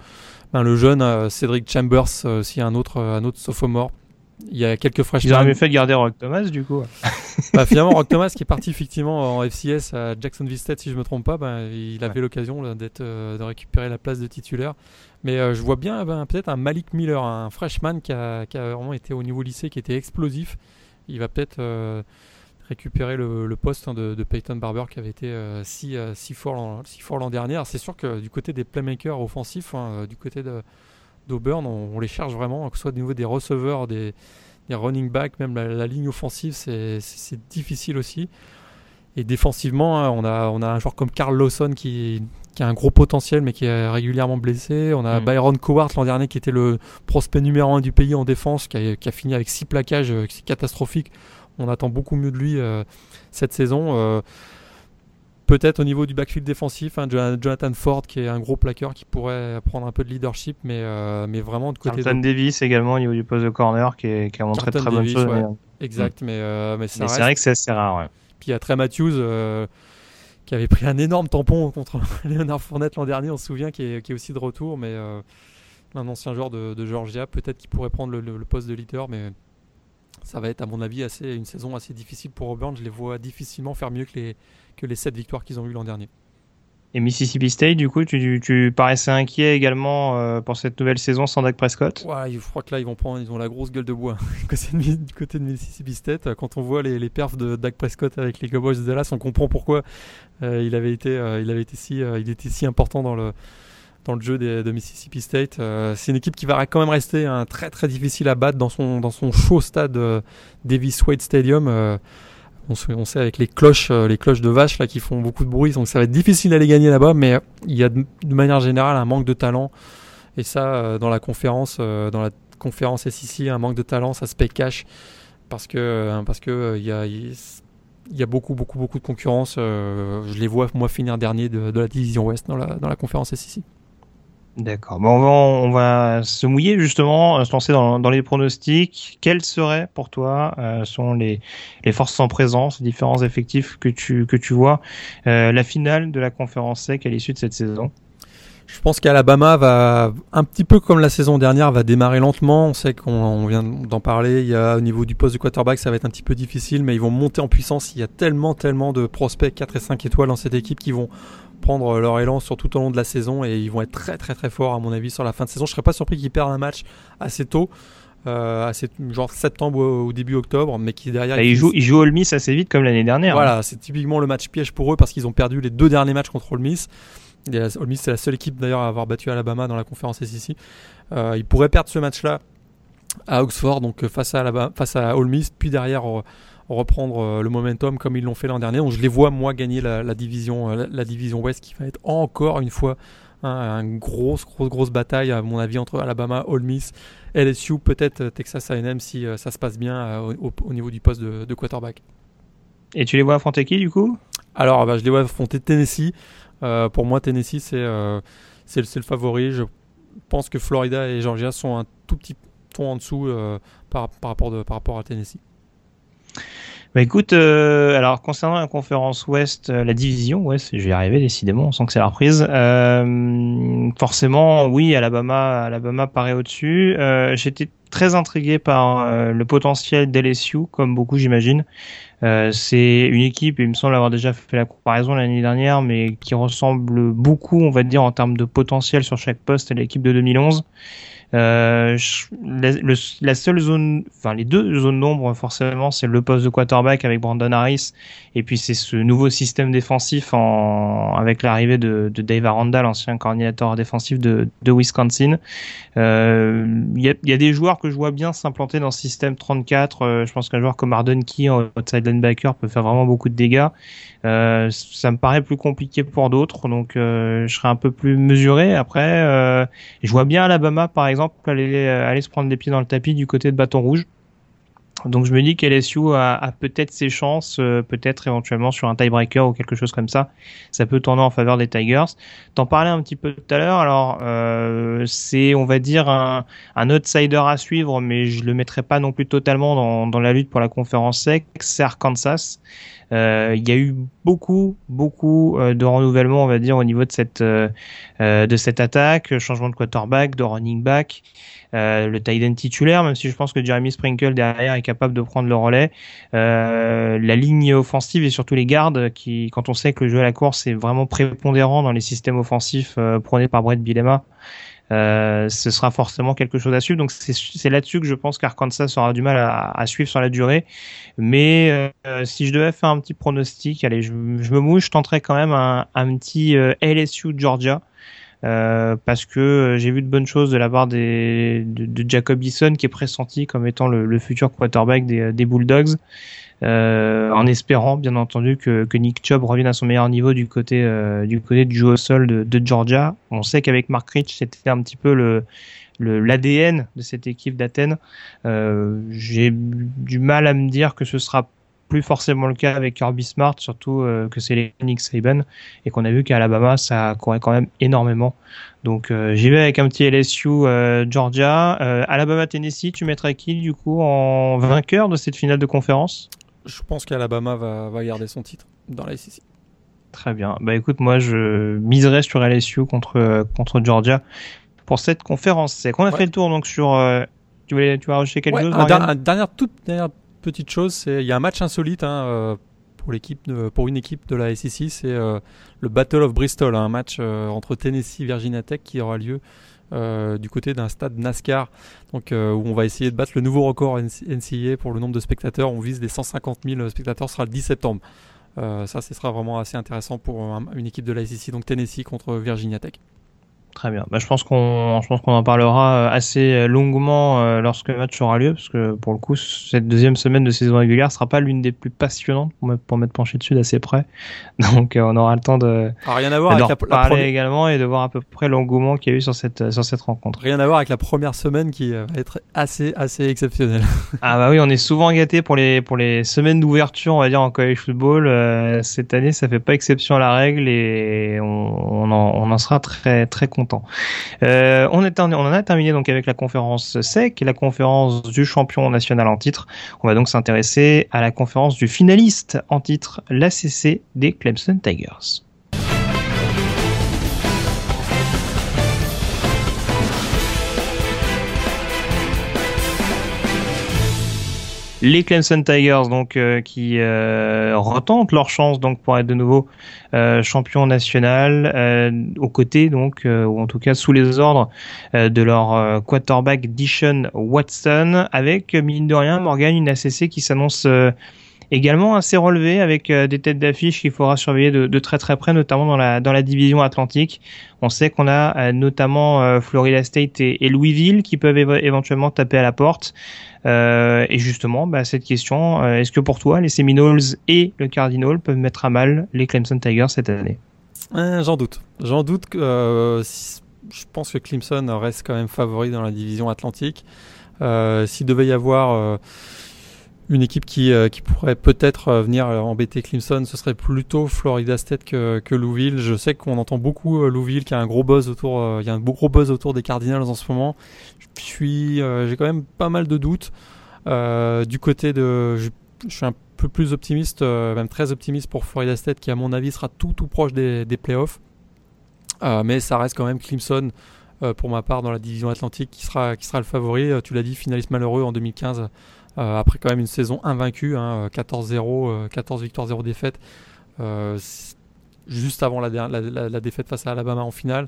[0.53, 3.91] ben, le jeune euh, Cédric Chambers, euh, aussi un autre, euh, un autre sophomore
[4.49, 5.33] il y a quelques freshmen.
[5.33, 6.81] Ils auraient mieux fait de garder Rock Thomas du coup.
[7.53, 10.95] bah, finalement, Rock Thomas qui est parti effectivement en FCS à Jacksonville State, si je
[10.95, 14.75] me trompe pas, bah, il avait l'occasion d'être de récupérer la place de titulaire.
[15.25, 18.75] Mais je vois bien ben, peut-être un Malik Miller, un freshman qui a, qui a,
[18.75, 20.57] vraiment été au niveau lycée, qui était explosif.
[21.09, 21.57] Il va peut-être
[22.69, 26.55] récupérer le, poste hein, de, Peyton Barber qui avait été euh, si, euh, si, fort
[26.55, 27.61] l'an dernier.
[27.65, 30.43] C'est sûr que du côté des playmakers offensifs, hein, euh, du côté
[31.27, 34.13] d'Auburn, on, les cherche vraiment, que ce soit au niveau des receveurs, des,
[34.69, 38.29] running backs, même la, ligne offensive, c'est difficile aussi.
[39.17, 42.21] Et défensivement, hein, on, a, on a un joueur comme Carl Lawson qui,
[42.53, 44.93] qui, a un gros potentiel mais qui est régulièrement blessé.
[44.93, 45.25] On a mm.
[45.25, 46.77] Byron Cowart l'an dernier qui était le
[47.07, 50.13] prospect numéro un du pays en défense, qui a, qui a fini avec six plaquages,
[50.29, 51.11] c'est catastrophique
[51.59, 52.83] on attend beaucoup mieux de lui euh,
[53.31, 53.95] cette saison.
[53.97, 54.21] Euh,
[55.45, 59.05] peut-être au niveau du backfield défensif, hein, Jonathan Ford qui est un gros plaqueur qui
[59.05, 62.01] pourrait prendre un peu de leadership, mais, euh, mais vraiment de côté.
[62.01, 65.27] Jonathan Davis également au niveau du poste de corner qui, a montré très bonne chose.
[65.81, 68.09] Exact, mais, mais, c'est vrai que c'est assez rare.
[68.39, 69.67] Puis il y a Trey Matthews
[70.45, 73.83] qui avait pris un énorme tampon contre Leonard Fournette l'an dernier, on se souvient, qui
[73.83, 74.95] est, aussi de retour, mais
[75.95, 79.31] un ancien joueur de, Georgia, peut-être qu'il pourrait prendre le, le, poste de leader, mais
[80.23, 82.75] ça va être à mon avis assez, une saison assez difficile pour Auburn.
[82.77, 84.35] Je les vois difficilement faire mieux que les,
[84.77, 86.09] que les 7 victoires qu'ils ont eu l'an dernier.
[86.95, 91.27] Et Mississippi State, du coup, tu, tu paraissais inquiet également euh, pour cette nouvelle saison
[91.27, 92.03] sans Dak Prescott?
[92.07, 94.17] Ouais, je crois que là, ils vont prendre, ils ont la grosse gueule de bois
[94.73, 96.33] du côté de Mississippi State.
[96.33, 99.19] Quand on voit les, les perfs de Dak Prescott avec les Cowboys de Dallas, on
[99.19, 99.83] comprend pourquoi
[100.41, 103.33] euh, il avait été, euh, il avait été si, il était si important dans le,
[104.09, 105.59] dans le jeu de Mississippi State.
[105.59, 108.69] Euh, c'est une équipe qui va quand même rester très très difficile à battre dans
[108.69, 110.21] son, chaud stade euh,
[110.65, 111.67] Davis Wade Stadium.
[111.67, 111.97] Euh,
[112.69, 115.71] on, sait avec les cloches, les cloches de vache là qui font beaucoup de bruit,
[115.71, 117.13] donc ça va être difficile d'aller gagner là-bas.
[117.13, 119.71] Mais il y a de, manière générale un manque de talent
[120.37, 124.35] et ça dans la conférence, dans la conférence SEC, un manque de talent, ça se
[124.35, 124.85] paye cash
[125.49, 126.91] parce que y
[128.23, 129.55] a beaucoup, beaucoup, beaucoup de concurrence.
[129.55, 132.95] je les vois, moi, finir dernier de, de la division Ouest dans la, dans la
[132.95, 133.63] conférence SEC.
[134.57, 134.99] D'accord.
[134.99, 139.17] Bon, on, va, se mouiller justement, se lancer dans, les pronostics.
[139.21, 141.39] Quels seraient pour toi euh, sont les,
[141.85, 144.81] les forces en présence, les différents effectifs que tu, que tu vois
[145.27, 147.91] euh, La finale de la conférence SEC à l'issue de cette saison?
[148.67, 152.67] Je pense qu'Alabama va un petit peu comme la saison dernière va démarrer lentement.
[152.67, 154.41] On sait qu'on vient d'en parler.
[154.41, 156.35] Il y a au niveau du poste de quarterback, ça va être un petit peu
[156.35, 157.95] difficile, mais ils vont monter en puissance.
[157.95, 160.91] Il y a tellement, tellement de prospects 4 et 5 étoiles dans cette équipe qui
[160.91, 161.09] vont
[161.59, 164.17] prendre leur élan sur tout au long de la saison et ils vont être très
[164.17, 165.65] très très forts à mon avis sur la fin de saison.
[165.65, 166.83] Je serais pas surpris qu'ils perdent un match
[167.19, 167.69] assez tôt.
[168.27, 171.37] Euh, assez, genre septembre ou, début octobre, mais qui derrière.
[171.37, 173.33] Bah, ils, jouent, ils jouent All Miss assez vite comme l'année dernière.
[173.33, 173.61] Voilà, hein.
[173.61, 176.29] c'est typiquement le match piège pour eux parce qu'ils ont perdu les deux derniers matchs
[176.29, 176.89] contre All Miss.
[177.47, 180.57] All Miss, c'est la seule équipe d'ailleurs à avoir battu Alabama dans la conférence SEC.
[181.13, 182.41] Euh, ils pourraient perdre ce match-là
[183.25, 186.03] à Oxford, donc face à, Alabama, face à All Miss, puis derrière
[186.69, 188.77] reprendre euh, le momentum comme ils l'ont fait l'an dernier.
[188.77, 191.99] Donc je les vois moi gagner la, division, euh, la, division Ouest qui va être
[192.03, 192.97] encore une fois
[193.43, 196.91] hein, une grosse, grosse, grosse bataille à mon avis entre Alabama, Ole Miss,
[197.33, 201.53] LSU, peut-être euh, Texas A&M si ça se passe bien au, niveau du poste de,
[201.53, 202.01] quarterback.
[202.95, 204.17] Et tu les vois affronter qui du coup?
[204.55, 206.11] Alors bah, je les vois affronter Tennessee.
[206.93, 207.85] pour moi Tennessee c'est
[208.65, 209.51] c'est le, favori.
[209.51, 209.63] Je
[210.27, 212.35] pense que Florida et Georgia sont un tout petit
[212.75, 213.27] peu en dessous
[213.89, 215.39] par, par, rapport de, par rapport à Tennessee.
[216.95, 220.91] Bah écoute, euh, alors concernant la conférence Ouest, euh, la division Ouest, je vais y
[220.91, 222.47] arriver décidément, on sent que c'est la reprise.
[222.49, 226.95] Euh, forcément, oui, Alabama, Alabama paraît au-dessus.
[226.97, 231.63] Euh, J'étais très intrigué par euh, le potentiel d'LSU, comme beaucoup j'imagine.
[232.23, 236.33] c'est une équipe, il me semble avoir déjà fait la comparaison l'année dernière, mais qui
[236.33, 240.11] ressemble beaucoup, on va dire, en termes de potentiel sur chaque poste à l'équipe de
[240.11, 240.63] 2011.
[241.35, 241.95] Euh,
[243.21, 247.21] la, seule zone, enfin les deux zones d'ombre forcément, c'est le poste de quarterback avec
[247.21, 247.93] Brandon Harris,
[248.33, 253.17] et puis c'est ce nouveau système défensif en, avec l'arrivée de, de, Dave Aranda, l'ancien
[253.19, 255.37] coordinateur défensif de, de Wisconsin.
[255.97, 256.65] Euh,
[256.95, 259.35] il y, a, y, a, des joueurs que je vois bien s'implanter dans ce système
[259.35, 260.01] 34.
[260.01, 263.35] Euh, je pense qu'un joueur comme Arden Key, outside linebacker, peut faire vraiment beaucoup de
[263.35, 263.67] dégâts.
[264.25, 268.75] Euh, ça me paraît plus compliqué pour d'autres, donc je serais un peu plus mesuré.
[268.75, 269.67] Après,
[270.01, 273.13] je vois bien Alabama, par exemple, aller, aller se prendre des pieds dans le tapis
[273.13, 274.05] du côté de Bâton Rouge.
[275.05, 279.47] Donc je me dis qu'LSU a, a peut-être ses chances, peut-être éventuellement sur un tiebreaker
[279.47, 280.29] ou quelque chose comme ça.
[280.71, 282.05] Ça peut tourner en faveur des Tigers.
[282.55, 283.77] T'en parlais un petit peu tout à l'heure.
[283.77, 288.81] Alors euh, c'est, on va dire, un, un, outsider à suivre, mais je le mettrai
[288.81, 291.45] pas non plus totalement dans, dans la lutte pour la conférence sec.
[291.59, 292.59] C'est Arkansas.
[293.11, 293.95] Il y a eu
[294.25, 299.69] beaucoup, beaucoup de renouvellement, on va dire, au niveau de cette de cette attaque, changement
[299.69, 301.23] de quarterback, de running back.
[301.75, 305.13] Euh, le tight end titulaire, même si je pense que Jeremy Sprinkle derrière est capable
[305.13, 305.91] de prendre le relais.
[306.33, 310.19] Euh, la ligne offensive et surtout les gardes, qui, quand on sait que le jeu
[310.19, 314.23] à la course est vraiment prépondérant dans les systèmes offensifs euh, prônés par Brett Bielema,
[314.91, 316.97] euh, ce sera forcément quelque chose à suivre.
[316.97, 320.29] Donc c'est là-dessus que je pense qu'Arkansas aura du mal à, à, suivre sur la
[320.29, 320.65] durée.
[321.17, 324.91] Mais euh, si je devais faire un petit pronostic, allez, je, je me mouche, je
[324.91, 327.81] tenterais quand même un, un petit LSU Georgia.
[328.45, 332.09] Euh, parce que euh, j'ai vu de bonnes choses de la part des, de, de
[332.09, 335.97] Jacob Eason qui est pressenti comme étant le, le futur quarterback des, des Bulldogs.
[336.61, 340.45] Euh, en espérant bien entendu que, que, Nick Chubb revienne à son meilleur niveau du
[340.47, 343.15] côté euh, du côté du jeu au sol de, de Georgia.
[343.31, 345.45] On sait qu'avec Mark Rich c'était un petit peu le
[345.99, 347.97] l'ADN de cette équipe d'Athènes.
[348.45, 351.49] Euh, J'ai du mal à me dire que ce sera
[351.89, 355.41] plus forcément le cas avec Kirby Smart, surtout euh, que c'est les Nick Saban
[355.85, 358.35] et qu'on a vu qu'à Alabama ça courait quand même énormément.
[358.83, 362.91] Donc euh, j'y vais avec un petit LSU euh, Georgia, Alabama Tennessee.
[362.93, 366.29] Tu mettrais qui du coup en vainqueur de cette finale de conférence?
[366.65, 369.41] Je pense qu'Alabama va, va garder son titre dans la SEC.
[370.11, 370.57] Très bien.
[370.61, 374.23] Bah écoute, moi je miserais sur LSU contre contre Georgia
[374.85, 375.73] pour cette conférence.
[375.73, 376.97] C'est qu'on a fait le tour donc sur.
[377.67, 380.09] tu voulais tu vas rajouter quelque chose un, dernière toute dernière
[380.41, 382.55] petite chose, c'est il y a un match insolite hein, euh,
[382.97, 385.39] pour l'équipe, pour une équipe de la SEC, c'est euh,
[385.79, 389.17] le Battle of Bristol, hein, un match euh, entre Tennessee et Virginia Tech qui aura
[389.17, 389.39] lieu
[389.91, 391.69] du côté d'un stade NASCAR,
[392.13, 395.19] donc où on va essayer de battre le nouveau record NCAA pour le nombre de
[395.19, 395.71] spectateurs.
[395.71, 398.01] On vise les 150 000 spectateurs, ce sera le 10 septembre.
[398.55, 400.41] ça, ce sera vraiment assez intéressant pour
[400.75, 402.93] une équipe de la donc Tennessee contre Virginia Tech.
[403.75, 404.05] Très bien.
[404.09, 407.87] Bah, je pense qu'on, je pense qu'on en parlera euh, assez euh, longuement euh, lorsque
[407.89, 411.11] le match aura lieu, parce que pour le coup, cette deuxième semaine de saison régulière
[411.11, 414.05] sera pas l'une des plus passionnantes pour, pour m'être penché dessus d'assez près.
[414.73, 417.77] Donc, on aura le temps de, ah, rien à voir avec la, parler également et
[417.77, 420.39] de voir à peu près l'engouement qu'il y a eu sur cette, sur cette rencontre.
[420.39, 423.83] Rien à voir avec la première semaine qui va être assez, assez exceptionnelle.
[424.21, 427.29] ah bah oui, on est souvent gâté pour les, pour les semaines d'ouverture, on va
[427.29, 428.83] dire en college football.
[428.83, 432.57] cette année, ça fait pas exception à la règle et on, on en, on en
[432.57, 433.58] sera très, très content
[434.43, 439.27] euh, on, en a terminé donc avec la conférence SEC la conférence du champion national
[439.27, 439.67] en titre.
[440.03, 445.43] On va donc s'intéresser à la conférence du finaliste en titre, l'ACC des Clemson Tigers.
[455.01, 459.67] Les Clemson Tigers donc euh, qui euh, retentent leur chance donc pour être de nouveau
[460.13, 464.69] euh, champion national euh, aux côtés donc ou en tout cas sous les ordres
[465.13, 470.87] de leur quarterback Dishon Watson avec mine de rien Morgan une ACC qui s'annonce
[471.71, 475.85] également assez relevé avec des têtes d'affiche qu'il faudra surveiller de, très très près, notamment
[475.85, 477.41] dans la dans la division Atlantique.
[477.81, 482.71] On sait qu'on a notamment Florida State et, Louisville qui peuvent éventuellement taper à la
[482.71, 483.13] porte.
[483.65, 487.87] Euh, et justement, bah, cette question, euh, est-ce que pour toi, les Seminoles et le
[487.87, 490.59] Cardinal peuvent mettre à mal les Clemson Tigers cette année?
[491.15, 491.81] Euh, J'en doute.
[492.01, 492.45] J'en doute
[493.91, 497.03] je pense que Clemson reste quand même favori dans la division Atlantique.
[497.59, 499.19] S'il devait y avoir
[500.29, 504.77] une équipe qui, euh, pourrait peut-être euh, venir euh, embêter Clemson, ce serait plutôt Florida
[504.77, 505.97] State que, que Louisville.
[505.97, 508.99] Je sais qu'on entend beaucoup Louisville, qui a un gros buzz autour, y a un
[508.99, 510.75] gros buzz autour des Cardinals en ce moment.
[511.37, 513.51] Je suis, j'ai quand même pas mal de doutes.
[514.05, 515.69] du côté de, je,
[516.07, 519.71] suis un peu plus optimiste, même très optimiste pour Florida State, qui à mon avis
[519.71, 521.39] sera tout tout proche des, playoffs.
[522.63, 523.89] mais ça reste quand même Clemson.
[524.57, 527.09] pour ma part dans la division Atlantique qui sera, le favori.
[527.23, 528.87] tu l'as dit, finaliste malheureux en 2015 euh,
[529.39, 533.39] après quand même une saison invaincue, 14-0, 14 victoires, 0 défaites,
[533.99, 534.37] euh,
[535.27, 537.87] juste avant la, la, défaite face à Alabama en finale.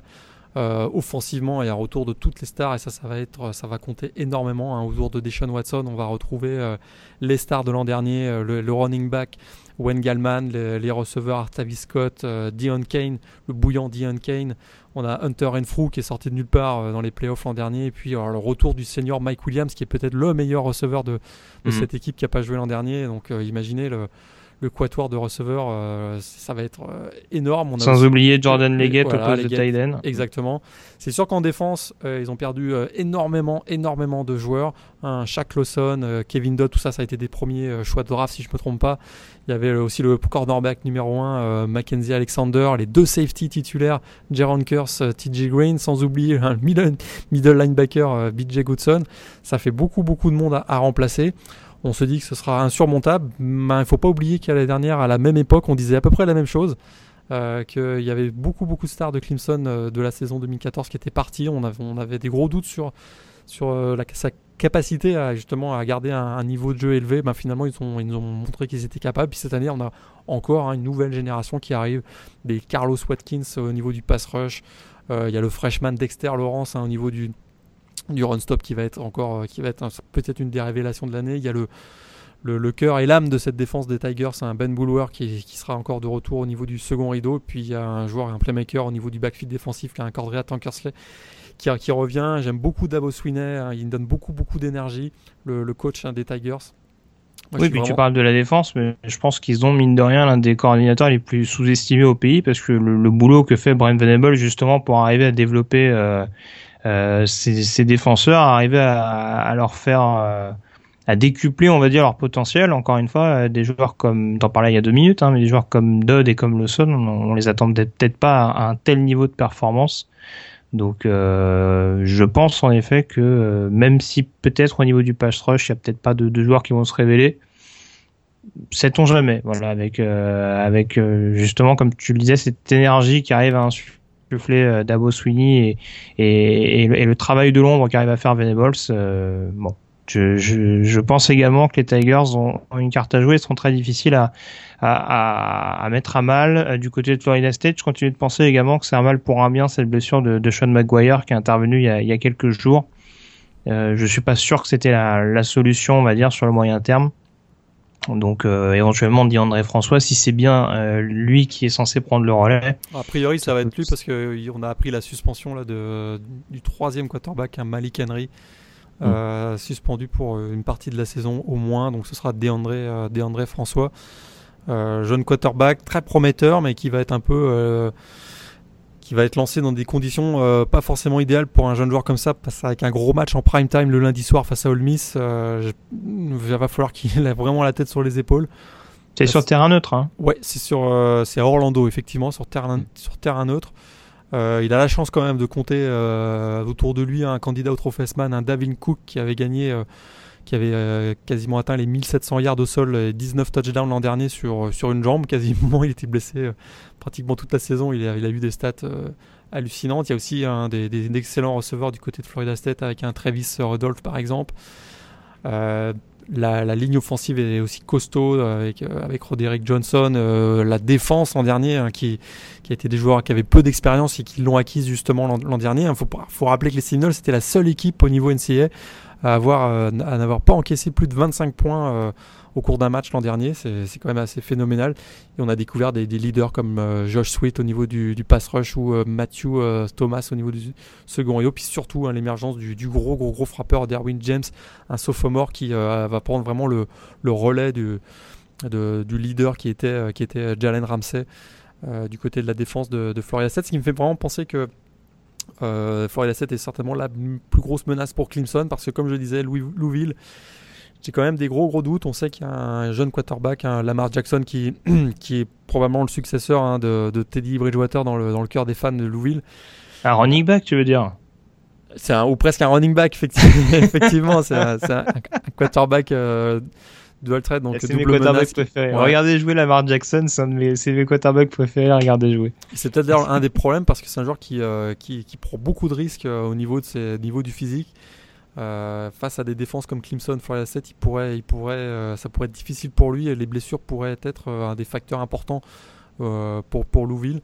[0.54, 3.18] Euh, offensivement, il y a un retour de toutes les stars et ça, ça va
[3.18, 4.76] être, ça va compter énormément.
[4.76, 4.84] Hein.
[4.84, 6.76] Autour de Deshaun Watson, on va retrouver
[7.20, 9.38] les stars de l'an dernier, le, running back
[9.78, 14.54] Wayne Gallman, les, receveurs Artavis Scott, Dion Kane, le bouillant Dion Kane.
[14.94, 17.54] On a Hunter Renfrew qui est sorti de nulle part euh, dans les playoffs l'an
[17.54, 17.86] dernier.
[17.86, 21.18] Et puis le retour du senior Mike Williams qui est peut-être le meilleur receveur de,
[21.64, 21.72] mhm.
[21.72, 23.06] cette équipe qui n'a pas joué l'an dernier.
[23.06, 24.08] Donc euh, imaginez le,
[24.62, 27.80] le quatuor de receveurs, euh, ça va être euh, énorme.
[27.80, 30.62] Sans oublier Jordan Leggett au poste de Exactement.
[31.00, 34.72] C'est sûr qu'en défense, euh, ils ont perdu énormément, énormément de joueurs.
[35.02, 38.34] Hein, Shaq Lawson, Kevin Dodd, tout ça, ça a été des premiers choix de draft,
[38.34, 39.00] si je ne me trompe pas.
[39.48, 43.98] Il y avait aussi le cornerback numéro 1, Mackenzie Alexander, les deux safety titulaires,
[44.30, 46.94] Jaron Curse, TJ Green, sans oublier le middle,
[47.32, 49.02] middle linebacker, BJ Goodson.
[49.42, 51.34] Ça fait beaucoup, beaucoup de monde à remplacer.
[51.84, 53.30] On se dit que ce sera insurmontable.
[53.38, 55.96] Mais il ne faut pas oublier qu'à la dernière, à la même époque, on disait
[55.96, 56.76] à peu près la même chose.
[57.30, 60.88] Euh, qu'il y avait beaucoup beaucoup de stars de Clemson euh, de la saison 2014
[60.88, 61.48] qui étaient partis.
[61.48, 62.92] On avait, des gros doutes sur,
[63.62, 67.22] euh, sa capacité à justement à garder un, niveau de jeu élevé.
[67.22, 69.30] Ben, finalement, ils, ont, nous ont montré qu'ils étaient capables.
[69.30, 69.92] Puis cette année, on a
[70.26, 72.02] encore hein, une nouvelle génération qui arrive.
[72.44, 74.62] Des Carlos Watkins au niveau du pass rush.
[75.10, 77.32] Il y a le freshman Dexter Lawrence hein, au niveau du,
[78.12, 81.12] du run stop qui va être encore qui va être peut-être une des révélations de
[81.12, 81.36] l'année.
[81.36, 81.68] Il y a le
[82.44, 85.76] le, cœur et l'âme de cette défense des Tigers, c'est un Ben Bulwer qui, sera
[85.76, 87.40] encore de retour au niveau du second rideau.
[87.44, 90.04] Puis il y a un joueur, un playmaker au niveau du backfield défensif qui a
[90.04, 90.92] un Cordrea Tankersley
[91.58, 92.38] qui, qui revient.
[92.40, 93.72] J'aime beaucoup Davo Swinney, hein.
[93.72, 95.12] il donne beaucoup beaucoup d'énergie,
[95.44, 96.72] le, coach hein, des Tigers.
[97.52, 100.26] oui, puis tu parles de la défense, mais je pense qu'ils ont, mine de rien,
[100.26, 103.96] l'un des coordinateurs les plus sous-estimés au pays parce que le, boulot que fait Brian
[103.96, 106.26] Venable justement pour arriver à développer euh,
[106.86, 110.02] euh, ses, défenseurs, arriver à, leur faire.
[110.02, 110.52] Euh,
[111.06, 112.72] à décupler, on va dire, leur potentiel.
[112.72, 115.30] Encore une fois, euh, des joueurs comme, t'en parlais il y a deux minutes, hein,
[115.32, 118.68] mais des joueurs comme Dodd et comme Lawson, on, on les attendait peut-être pas à
[118.68, 120.08] un tel niveau de performance.
[120.72, 125.40] Donc, euh, je pense en effet que euh, même si peut-être au niveau du pass
[125.42, 127.38] rush, il y a peut-être pas de, de, joueurs qui vont se révéler,
[128.70, 129.42] sait-on jamais.
[129.44, 130.98] Voilà, avec avec
[131.34, 133.98] justement comme tu le disais, cette énergie qui arrive à insuffler
[134.84, 135.76] Dabo Sweeney
[136.18, 138.76] et, et, et, le, travail de l'ombre qui arrive à faire Venables.
[139.54, 139.74] bon,
[140.06, 144.14] je, pense également que les Tigers ont, une carte à jouer, sont très difficiles
[144.80, 146.56] à, mettre à mal.
[146.56, 149.18] Euh, du côté de Florida State, je continue de penser également que c'est un mal
[149.18, 152.50] pour un bien cette blessure de, Sean McGuire qui est intervenue il y a, quelques
[152.50, 152.88] jours.
[153.68, 156.80] Euh, je suis pas sûr que c'était la, solution, on va dire, sur le moyen
[156.80, 157.10] terme.
[158.08, 162.32] Donc euh, éventuellement André François, si c'est bien euh, lui qui est censé prendre le
[162.32, 162.78] relais.
[162.94, 166.60] A priori, ça va être lui parce qu'on a appris la suspension là de, du
[166.60, 168.28] troisième quarterback, un Malik Henry.
[169.00, 169.04] Mm.
[169.04, 171.90] Euh, suspendu pour une partie de la saison au moins.
[171.92, 173.92] Donc ce sera Deandre, euh, François.
[174.68, 177.92] jeune quarterback très prometteur, mais qui va être un peu
[179.02, 182.16] qui va être lancé dans des conditions pas forcément idéales pour un jeune joueur comme
[182.16, 184.80] ça, parce avec un gros match en prime time le lundi soir face à Ole
[184.80, 188.48] Miss, il va falloir qu'il ait vraiment la tête sur les épaules.
[189.18, 193.44] C'est sur terrain neutre, hein Ouais, c'est sur c'est Orlando effectivement, sur terrain sur terrain
[193.44, 193.72] neutre.
[194.34, 197.70] Euh, il a la chance quand même de compter euh, autour de lui un candidat
[197.72, 199.84] au Trophy-Man, un Davin Cook qui avait gagné, euh,
[200.44, 204.72] qui avait quasiment atteint les 1700 yards au sol et 19 touchdowns l'an dernier sur,
[204.72, 205.84] sur une jambe quasiment.
[205.84, 206.50] Il était blessé
[207.00, 207.92] pratiquement toute la saison.
[207.92, 208.72] Il a, a eu des stats
[209.52, 210.08] hallucinantes.
[210.08, 213.04] Il y a aussi un des, des, excellents receveurs du côté de Florida State avec
[213.04, 214.54] un Travis Rudolph par exemple.
[216.28, 218.84] La, ligne offensive est aussi costaud avec,
[219.22, 220.62] Roderick Johnson.
[220.64, 222.20] la défense en dernier, hein, qui,
[222.62, 225.58] qui a été des joueurs qui avaient peu d'expérience et qui l'ont acquise justement l'an
[225.58, 225.82] dernier.
[225.82, 228.68] Il hein, faut, rappeler que les Seminoles, c'était la seule équipe au niveau NCA
[229.22, 232.12] à avoir euh, à n'avoir pas encaissé plus de 25 points euh,
[232.54, 233.54] au cours d'un match l'an dernier.
[233.54, 234.94] C'est quand même assez phénoménal.
[235.38, 238.76] Et on a découvert des, leaders comme euh, Josh Sweet au niveau du, pass rush
[238.76, 239.56] ou Matthew
[239.96, 240.60] Thomas au niveau du
[241.06, 241.52] second rio.
[241.52, 244.42] Puis surtout hein, l'émergence du, gros, gros, gros frappeur Derwin James,
[244.90, 246.86] un sophomore qui va prendre vraiment le,
[247.22, 248.00] le relais du,
[248.64, 251.26] du leader qui était, qui était Jalen Ramsey.
[252.10, 254.68] Du côté de la défense de, Florida 7, ce qui me fait vraiment penser que
[255.62, 259.14] euh, Florida 7 est certainement la plus grosse menace pour Clemson parce que comme je
[259.14, 260.14] disais, Louis, Louisville,
[261.02, 262.06] j'ai quand même des gros gros doutes.
[262.06, 264.74] On sait qu'il y a un jeune quarterback, un Lamar Jackson, qui,
[265.20, 268.74] qui est probablement le successeur hein, de, Teddy Bridgewater dans le, dans le cœur des
[268.74, 269.42] fans de Louisville.
[270.04, 271.12] Un running back, tu veux dire?
[271.96, 273.50] C'est ou presque un running back, effectivement.
[273.72, 275.04] effectivement c'est un,
[275.56, 276.60] quarterback euh,
[277.22, 278.94] Dual Threat, donc c'est mes quarterbacks préférés.
[278.94, 282.52] Regardez jouer Lamar Jackson, c'est un de mes, c'est mes quarterbacks préférés à regarder jouer.
[282.74, 285.36] C'est peut-être d'ailleurs un des problèmes parce que c'est un joueur qui, euh, qui, qui,
[285.36, 287.94] prend beaucoup de risques euh, au niveau, de ses, niveau du physique.
[288.58, 292.46] Euh, face à des défenses comme Clemson, Florida 7, il pourrait, il pourrait, ça pourrait
[292.46, 295.62] être difficile pour lui et les blessures pourraient être un des facteurs importants
[296.18, 297.40] pour, pour Louisville.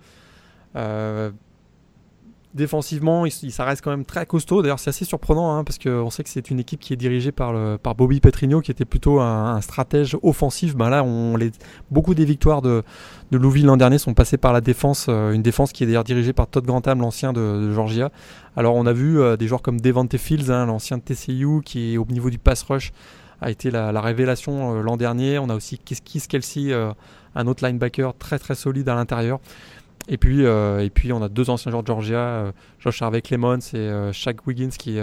[2.55, 4.63] Défensivement, il, ça reste quand même très costaud.
[4.63, 7.31] D'ailleurs, c'est assez surprenant hein, parce qu'on sait que c'est une équipe qui est dirigée
[7.31, 7.53] par,
[7.95, 10.75] Bobby Petrino, qui était plutôt un, stratège offensif.
[10.75, 11.05] Ben là,
[11.91, 12.83] beaucoup des victoires de,
[13.31, 16.33] de l'an dernier sont passées par la défense, euh, une défense qui est d'ailleurs dirigée
[16.33, 18.11] par Todd Grantham, l'ancien de, Georgia.
[18.57, 21.99] Alors, on a vu euh, des joueurs comme Devante Fields, hein, l'ancien de TCU, qui
[21.99, 22.93] au niveau du pass rush
[23.41, 25.39] a été la, révélation euh, l'an dernier.
[25.39, 26.73] On a aussi Kiss Kelsey,
[27.35, 29.41] un autre linebacker très très solide à l'intérieur.
[30.09, 33.21] Et puis, euh, et puis on a deux anciens joueurs de Georgia, euh, Josh Harvey
[33.21, 34.99] Clemons et euh, Shaq Wiggins qui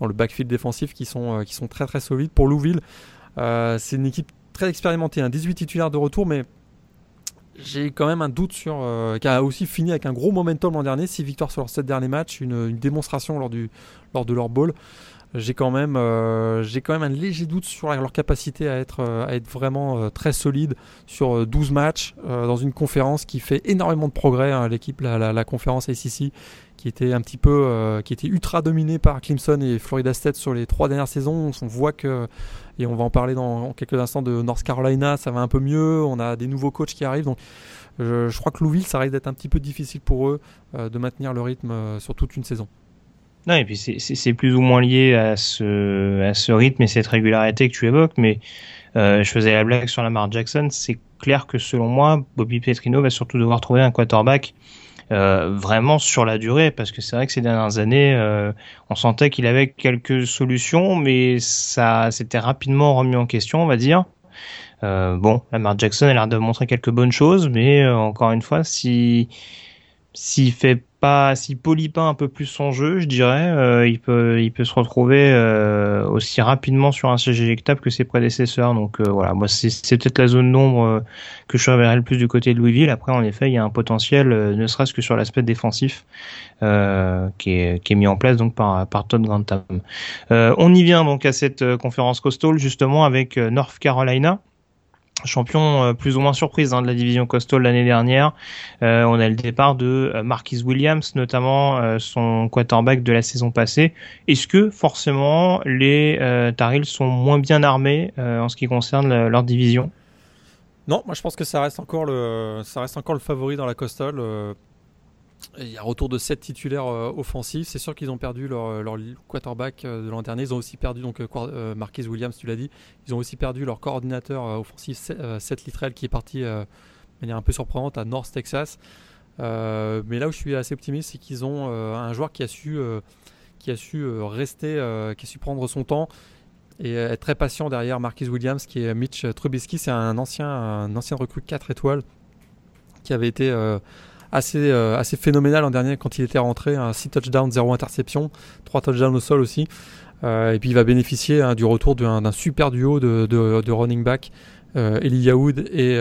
[0.00, 2.30] dans le backfield défensif qui sont, qui sont très très solides.
[2.30, 2.80] Pour Louisville,
[3.36, 6.44] c'est une équipe très expérimentée, un 18 titulaires de retour, mais
[7.58, 8.76] j'ai quand même un doute sur.
[9.20, 11.84] qui a aussi fini avec un gros momentum l'an dernier, 6 victoires sur leurs 7
[11.84, 13.70] derniers matchs, une, démonstration lors, du,
[14.14, 14.72] lors de leur bowl.
[15.36, 15.98] J'ai quand même
[16.62, 20.32] j'ai quand même un léger doute sur leur capacité à être à être vraiment très
[20.32, 20.74] solide
[21.06, 25.88] sur 12 matchs dans une conférence qui fait énormément de progrès hein, l'équipe la, conférence
[25.88, 26.32] ACC
[26.76, 30.54] qui était un petit peu qui était ultra dominée par Clemson et Florida State sur
[30.54, 32.28] les trois dernières saisons on voit que
[32.78, 35.60] et on va en parler dans quelques instants de North Carolina, ça va un peu
[35.60, 37.38] mieux, on a des nouveaux coachs qui arrivent, donc
[37.98, 40.40] je, crois que Louisville, ça risque d'être un petit peu difficile pour eux
[40.74, 42.68] euh, de maintenir le rythme euh, sur toute une saison.
[43.46, 47.06] Non, et puis c'est plus ou moins lié à ce, à ce rythme et cette
[47.06, 48.40] régularité que tu évoques, mais
[48.96, 53.00] euh, je faisais la blague sur Lamar Jackson, c'est clair que selon moi, Bobby Petrino
[53.00, 54.54] va surtout devoir trouver un quarterback
[55.12, 58.52] euh, vraiment sur la durée, parce que c'est vrai que ces dernières années, euh,
[58.90, 63.76] on sentait qu'il avait quelques solutions, mais ça s'était rapidement remis en question, on va
[63.76, 64.04] dire.
[64.82, 68.42] Euh, bon, Lamar Jackson a l'air de montrer quelques bonnes choses, mais euh, encore une
[68.42, 69.28] fois, si
[70.12, 74.00] s'il fait pas, s'il polie pas un peu plus son jeu, je dirais, euh, il
[74.00, 78.74] peut, il peut se retrouver euh, aussi rapidement sur un siège éjectable que ses prédécesseurs.
[78.74, 79.68] Donc euh, voilà, moi c'est,
[79.98, 81.02] peut-être la zone d'ombre
[81.48, 82.90] que je surveillerai le plus du côté de Louisville.
[82.90, 86.04] Après, en effet, il y a un potentiel, ne serait-ce que sur l'aspect défensif,
[86.60, 89.62] qui est, qui est mis en place donc par, par Todd Grantham.
[90.30, 94.40] on y vient donc à cette conférence coastal justement avec North Carolina
[95.24, 98.32] champion euh, plus ou moins surprise hein, de la division Coastal l'année dernière.
[98.82, 103.50] Euh, on a le départ de euh, Marquis Williams, notamment son quarterback de la saison
[103.50, 103.94] passée.
[104.28, 106.18] Est-ce que forcément les
[106.56, 109.90] Tarils sont moins bien armés en ce qui concerne leur division?
[110.88, 113.66] Non, moi je pense que ça reste encore le, ça reste encore le favori dans
[113.66, 114.20] la Coastal.
[115.58, 117.68] Il y a retour de 7 titulaires euh, offensifs.
[117.68, 120.42] C'est sûr qu'ils ont perdu leur, euh, quarterback euh, de l'an dernier.
[120.42, 121.20] Ils ont aussi perdu, donc
[121.76, 122.70] Marquis Williams, tu l'as dit.
[123.06, 126.66] Ils ont aussi perdu leur coordinateur offensif, Seth Littrell, qui est parti de
[127.20, 128.78] manière un peu surprenante à North Texas.
[129.38, 132.78] mais là où je suis assez optimiste, c'est qu'ils ont un joueur qui a su,
[133.58, 134.74] qui a su rester,
[135.16, 136.08] qui a su prendre son temps
[136.78, 139.78] et être très patient derrière Marquis Williams, qui est Mitch Trubisky.
[139.78, 142.02] C'est un ancien, un ancien recrue 4 étoiles
[143.02, 143.50] qui avait été
[144.36, 146.76] assez, euh, assez phénoménal en dernier quand il était rentré.
[146.92, 148.30] 6 touchdowns, 0 interception,
[148.64, 149.66] 3 touchdowns au sol aussi.
[150.24, 154.04] Euh, et puis il va bénéficier hein, du retour d'un super duo de, de, running
[154.04, 154.30] back,
[154.76, 156.00] euh, Eli Yaoud et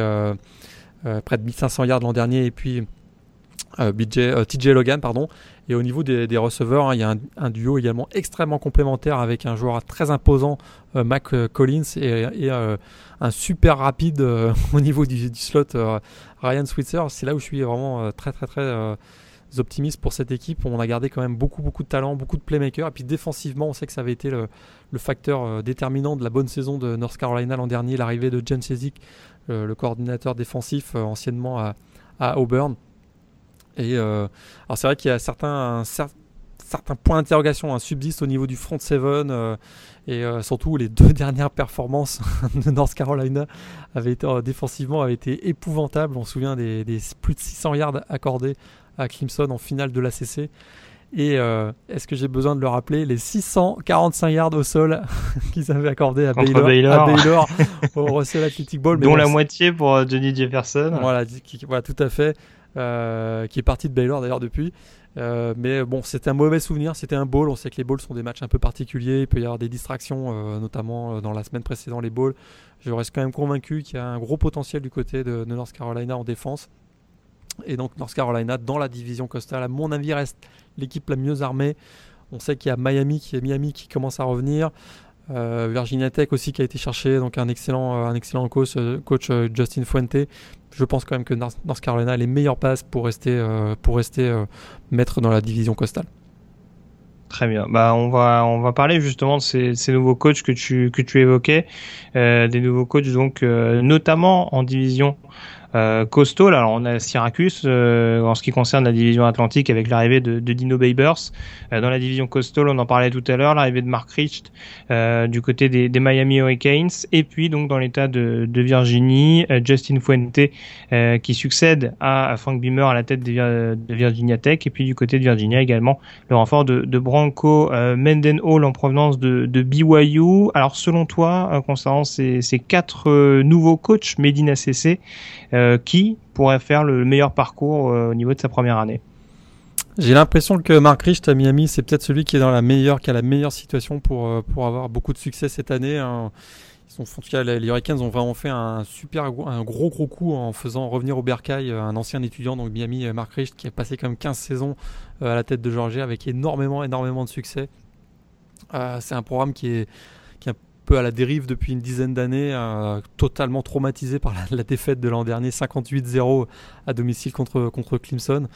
[1.24, 2.86] près de 1500 yards l'an dernier et puis
[3.78, 5.28] TJ Logan pardon.
[5.68, 9.46] Et au niveau des, receveurs, hein, il y a un, duo également extrêmement complémentaire avec
[9.46, 10.58] un joueur très imposant,
[10.94, 12.50] Mac Collins, et,
[13.22, 14.22] un super rapide
[14.74, 15.76] au niveau du, slot,
[16.46, 18.96] Ryan Switzer, c'est là où je suis vraiment euh, très très très euh,
[19.58, 20.66] optimiste pour cette équipe.
[20.66, 22.88] On a gardé quand même beaucoup beaucoup de talent, beaucoup de playmakers.
[22.88, 24.48] Et puis défensivement, on sait que ça avait été le,
[24.98, 28.62] facteur euh, déterminant de la bonne saison de North Carolina l'an dernier, l'arrivée de Jen
[28.62, 29.02] Sezik,
[29.48, 31.74] le coordinateur défensif anciennement
[32.20, 32.76] à, Auburn.
[33.78, 34.30] Et alors
[34.76, 35.84] c'est vrai qu'il y a certains,
[36.66, 39.58] certains points d'interrogation hein, subsistent au niveau du front seven.
[40.08, 42.22] Et euh, surtout, les deux dernières performances
[42.56, 43.46] de North Carolina
[43.94, 46.18] avaient été, euh, défensivement avaient été épouvantables.
[46.18, 46.86] On se souvient des,
[47.22, 48.56] plus de 600 yards accordés
[48.98, 50.50] à Clemson en finale de l'ACC.
[51.18, 53.06] Et euh, est-ce que j'ai besoin de le rappeler?
[53.06, 55.02] Les 645 yards au sol
[55.54, 57.48] qu'ils avaient accordés à Baylor,
[57.96, 59.00] au Russell Athletic Ball.
[59.00, 60.98] Dont la moitié pour Johnny Jefferson.
[61.00, 61.24] Voilà,
[61.68, 62.36] voilà tout à fait.
[63.50, 64.74] qui est parti de Baylor d'ailleurs depuis.
[65.18, 67.50] Euh, mais bon, c'était un mauvais souvenir, c'était un bowl.
[67.50, 69.22] On sait que les bowls sont des matchs un peu particuliers.
[69.22, 72.36] Il peut y avoir des distractions, euh, notamment euh, dans la semaine précédente, les bowls.
[72.82, 75.72] Je reste quand même convaincu qu'il y a un gros potentiel du côté de, North
[75.72, 76.70] Carolina en défense.
[77.66, 80.38] Et donc, North Carolina, dans la division Coastal, à mon avis, reste
[80.78, 81.78] l'équipe la mieux armée.
[82.32, 84.72] On sait qu'il y a Miami qui, Miami qui commence à revenir.
[85.30, 89.84] Virginia Tech aussi qui a été cherché, donc un excellent, un excellent coach, coach Justin
[89.84, 90.28] Fuente
[90.76, 93.98] je pense quand même que North Carolina a les meilleures passes pour rester, euh, pour
[93.98, 94.46] rester euh,
[94.92, 96.06] maître dans la division costale.
[97.30, 97.66] Très bien.
[97.70, 101.02] Bah, on va on va parler justement de ces, ces nouveaux coachs que tu que
[101.02, 101.66] tu évoquais,
[102.16, 105.18] euh, des nouveaux coachs donc notamment en division
[105.76, 106.48] euh, costaud.
[106.48, 110.40] Alors on a Syracuse euh, en ce qui concerne la division Atlantique avec l'arrivée de,
[110.40, 111.32] Dino Babers.
[111.74, 114.54] Euh, dans la division coastal, on en parlait tout à l'heure, l'arrivée de Mark Richt
[115.28, 116.90] du côté des, Miami Hurricanes.
[117.12, 120.40] Et puis donc dans l'état de, Virginie, Justin Fuente
[121.22, 124.60] qui succède à, Frank Beamer à la tête de, Virginia Tech.
[124.66, 126.00] Et puis du côté de Virginia également
[126.30, 130.50] le renfort de, de Branco Mendenhall en provenance de, BYU.
[130.54, 135.00] Alors selon toi, concernant ces, ces quatre nouveaux coachs Medina CC,
[135.65, 139.02] euh, qui pourrait faire le meilleur parcours euh, au niveau de sa première année
[139.98, 143.00] j'ai l'impression que Mark Richt à Miami, c'est peut-être celui qui est dans la meilleure,
[143.00, 145.98] qui a la meilleure situation pour, euh, pour avoir beaucoup de succès cette année.
[145.98, 146.34] Hein.
[146.90, 150.08] Ils sont, en tout cas, les Hurricanes ont vraiment fait un super, un gros gros
[150.08, 153.72] coup en faisant revenir au Bercail un ancien étudiant, donc Miami, Mark Richt, qui a
[153.72, 154.76] passé comme 15 saisons
[155.22, 157.70] à la tête de Georgia avec énormément, énormément de succès.
[159.00, 159.90] c'est un programme qui est,
[160.42, 160.50] qui
[160.86, 162.54] peu à la dérive depuis une dizaine d'années,
[163.18, 166.48] totalement traumatisé par la, défaite de l'an dernier, 58-0
[166.88, 168.48] à domicile contre, contre Clemson.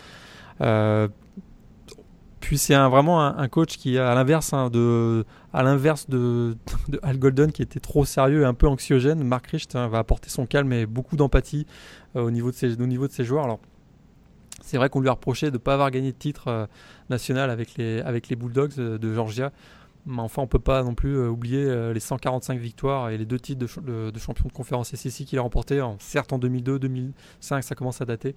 [2.39, 6.55] Puis c'est vraiment un, coach qui, à l'inverse hein, de, à l'inverse de,
[7.03, 10.29] Al Golden, qui était trop sérieux et un peu anxiogène, Mark Richt hein, va apporter
[10.29, 11.67] son calme et beaucoup d'empathie
[12.15, 13.43] euh, au, niveau de ses, au niveau de ses joueurs.
[13.43, 13.59] Alors,
[14.63, 16.65] c'est vrai qu'on lui a reproché de ne pas avoir gagné de titre euh,
[17.09, 19.51] national avec les, avec les Bulldogs de Georgia.
[20.05, 23.39] Mais enfin, on peut pas non plus euh, oublier les 145 victoires et les deux
[23.39, 27.75] titres de, de, champion de conférence SEC qu'il a remporté, certes en 2002, 2005, ça
[27.75, 28.35] commence à dater.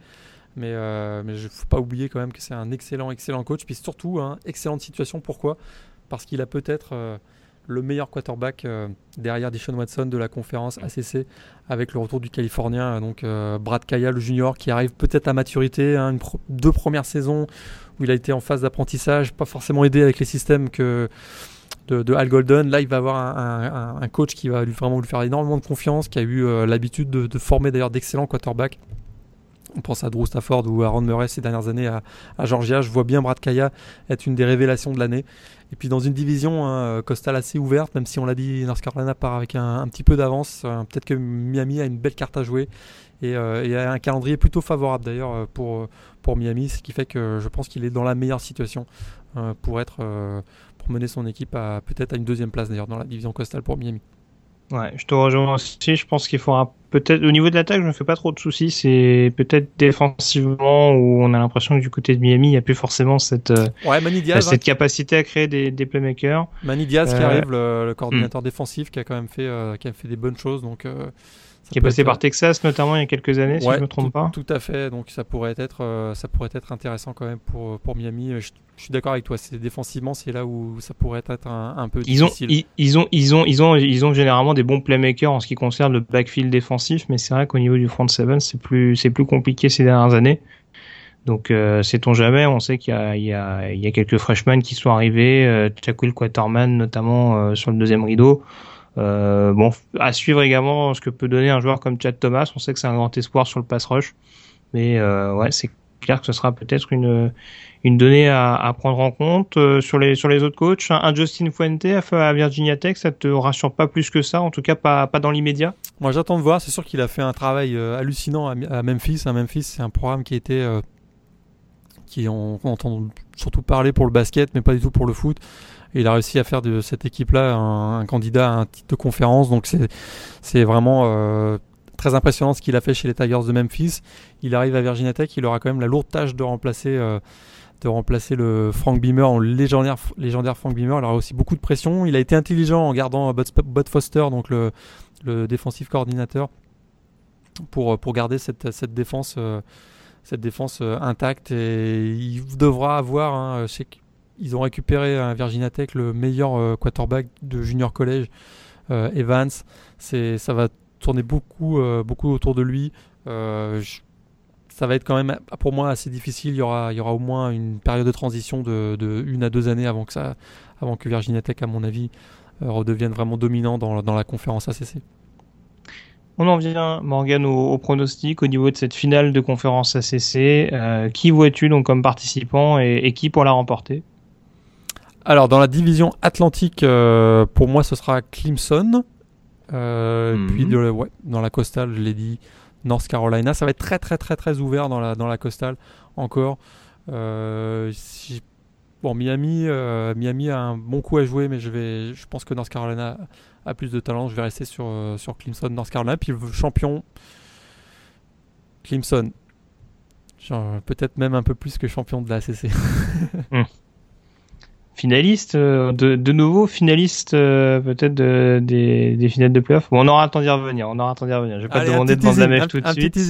[0.57, 3.65] Mais, il mais ne faut pas oublier quand même que c'est un excellent, excellent coach.
[3.65, 5.21] Puis surtout, hein, excellente situation.
[5.21, 5.57] Pourquoi?
[6.09, 7.17] Parce qu'il a peut-être euh,
[7.67, 11.27] le meilleur quarterback euh, derrière Deshaun Watson de la conférence ACC
[11.69, 13.01] avec le retour du Californien.
[13.01, 15.97] Donc euh, Brad Kaya, le junior, qui arrive peut-être à maturité.
[15.97, 16.17] Hein,
[16.49, 17.47] deux premières saisons
[17.99, 21.09] où il a été en phase d'apprentissage, pas forcément aidé avec les systèmes que.
[21.89, 22.71] De, Al Golden.
[22.71, 26.19] Là, il va avoir un, coach qui va vraiment lui faire énormément de confiance, qui
[26.19, 28.79] a eu l'habitude de, former d'ailleurs d'excellents quarterbacks.
[29.77, 32.03] On pense à Drew Stafford ou Aaron Murray ces dernières années à,
[32.45, 32.83] Georgia.
[32.83, 33.73] Je vois bien Brad Kaya
[34.11, 35.25] être une des révélations de l'année.
[35.73, 38.83] Et puis dans une division hein, costale assez ouverte, même si on l'a dit, North
[38.83, 40.63] Carolina part avec un, petit peu d'avance.
[40.65, 42.69] Euh, peut-être que Miami a une belle carte à jouer
[43.23, 45.89] et, euh, a un calendrier plutôt favorable d'ailleurs euh, pour,
[46.21, 48.87] pour Miami, ce qui fait que je pense qu'il est dans la meilleure situation
[49.63, 50.03] pour être
[50.83, 53.63] pour mener son équipe à peut-être à une deuxième place d'ailleurs dans la division costale
[53.63, 54.01] pour Miami.
[54.73, 55.97] Ouais, je te rejoins aussi.
[55.97, 58.39] Je pense qu'il faudra peut-être au niveau de l'attaque, je me fais pas trop de
[58.39, 58.71] soucis.
[58.71, 62.63] C'est peut-être défensivement où on a l'impression que du côté de Miami, il n'y a
[62.63, 64.01] plus forcément cette euh, ouais,
[64.41, 64.57] cette hein.
[64.59, 66.47] capacité à créer des, des playmakers.
[66.63, 68.45] Mani Diaz qui euh, arrive, le, coordinateur hmm.
[68.45, 70.63] défensif, qui a quand même fait euh, qui a fait des bonnes choses.
[70.63, 70.87] Donc
[71.73, 73.89] qui est passé par Texas notamment il y a quelques années, si je ne me
[73.89, 74.31] trompe pas.
[74.33, 77.81] Tout à fait, donc ça pourrait être, euh, ça pourrait être intéressant quand même pour,
[77.81, 78.33] pour Miami.
[78.39, 82.01] Je, suis d'accord avec toi, c'est défensivement, c'est là où ça pourrait être un, peu
[82.07, 82.47] ils difficile.
[82.51, 85.47] Ont, ils, ont, ils, ont, ils, ont, ils ont généralement des bons playmakers en ce
[85.47, 88.97] qui concerne le backfield défensif, mais c'est vrai qu'au niveau du front seven, c'est plus,
[88.97, 90.41] c'est plus compliqué ces dernières années.
[91.27, 94.91] Donc, euh, sait-on jamais, on sait qu'il y y, y a quelques freshmen qui sont
[94.91, 95.69] arrivés, euh,
[96.01, 98.43] Will Quaterman notamment euh, sur le deuxième rideau.
[98.99, 102.51] Euh, bon, à suivre également ce que peut donner un joueur comme Chad Thomas.
[102.55, 104.15] On sait que c'est un grand espoir sur le pass rush,
[104.75, 105.71] mais euh, ouais, c'est
[106.01, 107.33] clair que ce sera peut-être une
[107.85, 110.87] une donnée à, prendre en compte euh, sur les sur les autres coachs.
[110.91, 114.63] Un, Justin Fuente à, Virginia Tech, ça te rassure pas plus que ça, en tout
[114.63, 115.75] cas pas pas dans l'immédiat?
[116.01, 116.61] Moi, j'attends de voir.
[116.61, 119.23] C'est sûr qu'il a fait un travail hallucinant à, Memphis.
[119.25, 120.65] À Memphis, c'est un programme qui était
[122.07, 123.05] qui on entend
[123.37, 125.39] surtout parler pour le basket, mais pas du tout pour le foot
[125.95, 129.51] il a réussi à faire de cette équipe-là un, candidat à un titre de conférence.
[129.51, 129.69] Donc
[130.41, 131.59] c'est vraiment euh,
[131.97, 134.01] très impressionnant ce qu'il a fait chez les Tigers de Memphis.
[134.43, 137.21] Il arrive à Virginia Tech, il aura quand même la lourde tâche de remplacer, euh,
[137.83, 140.99] de remplacer le Frank Beamer, le légendaire, Frank Beamer.
[140.99, 142.07] Il aura aussi beaucoup de pression.
[142.07, 144.73] Il a été intelligent en gardant Bud, Foster, donc le,
[145.47, 146.49] défensif coordinateur,
[147.71, 149.35] pour, pour garder cette, cette défense.
[149.39, 149.61] Euh,
[150.25, 153.67] cette défense intacte et il devra avoir, hein,
[154.43, 158.27] ils ont récupéré à Virginia Tech le meilleur euh, quarterback de junior college,
[158.91, 159.49] euh, Evans.
[159.99, 160.69] C'est, ça va
[160.99, 162.93] tourner beaucoup, euh, beaucoup autour de lui.
[163.25, 166.55] ça va être quand même pour moi assez difficile.
[166.55, 169.51] Il y aura, il y aura au moins une période de transition de, une à
[169.51, 170.35] deux années avant que, ça,
[171.07, 172.11] Virginia Tech, à mon avis,
[172.61, 175.03] redevienne vraiment dominant dans, dans la conférence ACC.
[176.39, 181.13] On en vient, Morgan, au, pronostic au niveau de cette finale de conférence ACC.
[181.13, 184.03] qui vois-tu donc comme participant et, qui pour la remporter?
[185.25, 189.05] Alors, dans la division Atlantique, euh, pour moi, ce sera Clemson.
[189.73, 190.47] Euh, mhm.
[190.49, 190.67] Puis,
[191.25, 192.41] dans la Coastal, je l'ai dit,
[192.85, 193.55] North Carolina.
[193.55, 195.77] Ça va être très, très, très, très ouvert dans la, dans la Coastal
[196.17, 196.59] encore.
[197.09, 197.93] Euh,
[199.03, 199.67] bon, Miami,
[200.17, 203.19] Miami a un bon coup à jouer, mais je, vais, je pense que North Carolina
[203.65, 204.29] a plus de talent.
[204.29, 206.17] Je vais rester sur, sur Clemson, North Carolina.
[206.17, 207.05] Puis, le champion,
[208.83, 209.33] Clemson.
[210.87, 212.69] Peut-être même un peu plus que champion de la ACC.
[213.53, 213.63] Hmm
[214.95, 219.89] finaliste euh, de, de nouveau finaliste euh, peut-être de, des, des finales de playoffs.
[219.91, 220.89] Bon, on aura attendu à revenir.
[220.89, 221.59] On aura attendu à revenir.
[221.59, 223.17] Je vais pas te demander de vendre la mèche tout de suite.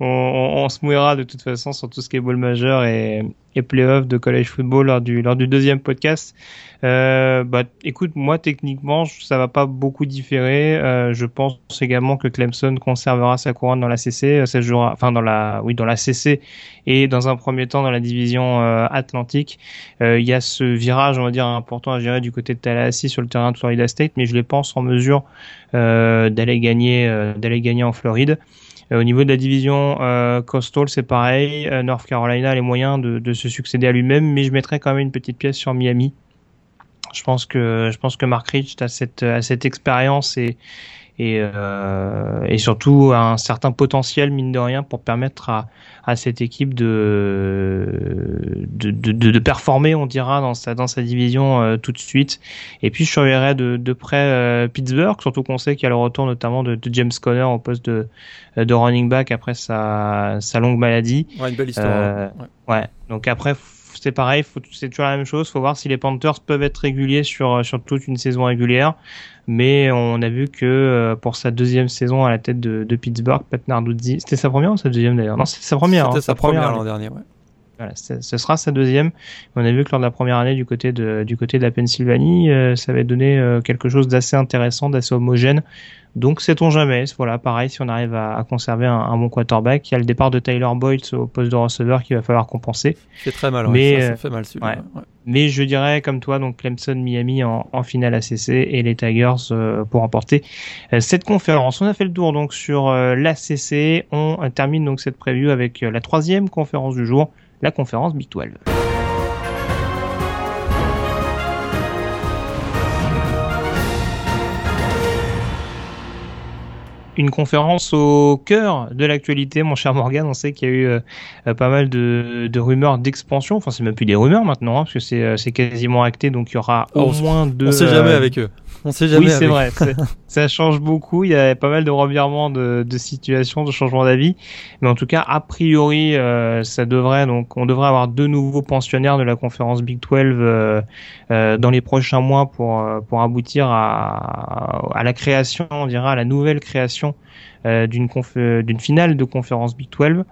[0.00, 2.84] on, on, on, se mouillera de toute façon sur tout ce qui est ball majeur
[2.84, 3.22] et,
[3.56, 6.36] et playoff de college football lors du lors du deuxième podcast.
[6.84, 10.76] Euh, bah, écoute, moi techniquement, ça va pas beaucoup différer.
[10.76, 15.10] Euh, je pense également que Clemson conservera sa couronne dans la CC, ça jouera, enfin
[15.10, 16.40] dans la, oui, dans la CC
[16.86, 19.58] et dans un premier temps dans la division euh, Atlantique.
[20.02, 22.58] Euh, il y a ce virage, on va dire, important à gérer du côté de
[22.58, 25.24] Tallahassee sur le terrain de Florida State, mais je les pense en mesure
[25.72, 28.38] d'aller gagner, d'aller gagner en Floride.
[28.90, 31.68] Au niveau de la division division Coastal, c'est pareil.
[31.82, 34.90] North Carolina a les moyens de, de se succéder à lui-même, mais je mettrais quand
[34.90, 36.12] même une petite pièce sur Miami.
[37.12, 40.56] Je pense que je pense que Mark Rich a cette a cette expérience et
[41.18, 45.68] et, euh, et surtout un certain potentiel mine de rien pour permettre à,
[46.04, 51.62] à cette équipe de de, de, de, performer on dira dans sa dans sa division
[51.62, 52.40] euh, tout de suite
[52.82, 55.90] et puis je surveillerai de, de près euh, Pittsburgh surtout qu'on sait qu'il y a
[55.90, 58.08] le retour notamment de, de, James Conner au poste de
[58.56, 62.28] de running back après sa sa longue maladie ouais, une belle histoire euh,
[62.68, 62.74] ouais.
[62.74, 63.54] ouais donc après
[63.98, 65.50] c'est pareil, c'est toujours la même chose.
[65.50, 68.94] Faut voir si les Panthers peuvent être réguliers sur sur toute une saison régulière.
[69.46, 72.96] Mais on a vu que euh, pour sa deuxième saison à la tête de, de
[72.96, 75.36] Pittsburgh, Pat Narduzzi, c'était sa première ou sa deuxième d'ailleurs?
[75.36, 76.06] Non, c'était sa première.
[76.06, 77.22] C'était hein, sa, première l'an dernier, ouais.
[77.78, 79.10] Voilà, ce sera sa deuxième.
[79.54, 81.62] On a vu que lors de la première année du côté de, du côté de
[81.62, 85.62] la Pennsylvanie, euh, ça avait donné euh, quelque chose d'assez intéressant, d'assez homogène.
[86.16, 87.04] Donc sait-on jamais.
[87.18, 89.98] Voilà, pareil, si on arrive à, à conserver un, un, bon quarterback, il y a
[89.98, 92.96] le départ de Tyler Boyd au poste de receveur qu'il va falloir compenser.
[93.22, 94.78] C'est très mal, mais ça, ça, fait mal ouais.
[94.94, 95.02] Ouais.
[95.26, 99.34] Mais je dirais comme toi, donc Clemson, Miami en, en finale ACC et les Tigers
[99.50, 100.42] euh, pour remporter
[100.94, 101.82] euh, cette conférence.
[101.82, 104.06] On a fait le tour donc sur euh, l'ACC.
[104.10, 107.30] On termine donc cette preview avec la troisième conférence du jour
[107.62, 108.44] la conférence Big 12.
[117.16, 120.26] une conférence au cœur de l'actualité, mon cher Morgan.
[120.26, 123.56] On sait qu'il y a eu euh, pas mal de, de rumeurs d'expansion.
[123.56, 126.30] Enfin, c'est même plus des rumeurs maintenant, hein, parce que c'est, euh, c'est quasiment acté.
[126.30, 127.68] Donc, il y aura au moins deux.
[127.68, 128.50] On sait jamais euh, avec eux.
[128.86, 129.26] On sait jamais.
[129.26, 129.70] Oui, c'est vrai.
[130.28, 131.24] ça change beaucoup.
[131.24, 134.36] Il y a pas mal de revirements de, de situations, de changements d'avis.
[134.80, 138.62] Mais en tout cas, a priori, euh, ça devrait donc, on devrait avoir deux nouveaux
[138.62, 140.82] pensionnaires de la conférence Big 12 euh,
[141.32, 146.12] euh, dans les prochains mois pour euh, pour aboutir à, à la création, on dira,
[146.12, 147.16] à la nouvelle création
[147.66, 148.08] euh, d'une
[148.62, 150.22] d'une finale de conférence Big 12.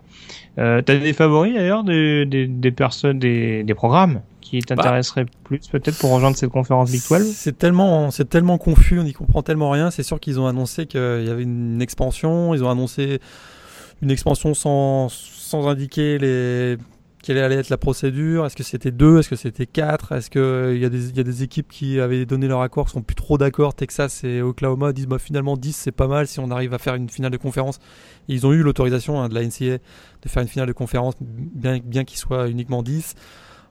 [0.59, 5.01] Euh, T'as des favoris d'ailleurs des, des, des personnes, des, des programmes qui bah,
[5.43, 9.15] plus peut-être pour rejoindre cette conférence Big 12 C'est tellement, c'est tellement confus, on n'y
[9.15, 9.91] comprend tellement rien.
[9.91, 13.21] C'est sûr qu'ils ont annoncé qu'il y avait une expansion, ils ont annoncé
[14.03, 16.77] une expansion sans, sans indiquer les,
[17.25, 18.45] quelle allait être la procédure.
[18.45, 19.19] Est-ce que c'était deux?
[19.19, 20.13] Est-ce que c'était quatre?
[20.13, 22.93] Est-ce qu'il y, a des, y a des équipes qui avaient donné leur accord, qui
[22.93, 23.75] sont plus trop d'accord?
[23.75, 26.95] Texas et Oklahoma disent bah, finalement 10 c'est pas mal si on arrive à faire
[26.95, 27.79] une finale de conférence.
[28.29, 29.79] Ils ont eu l'autorisation hein, de la NCA
[30.23, 33.15] de faire une finale de conférence, bien, bien qu'il soit uniquement 10.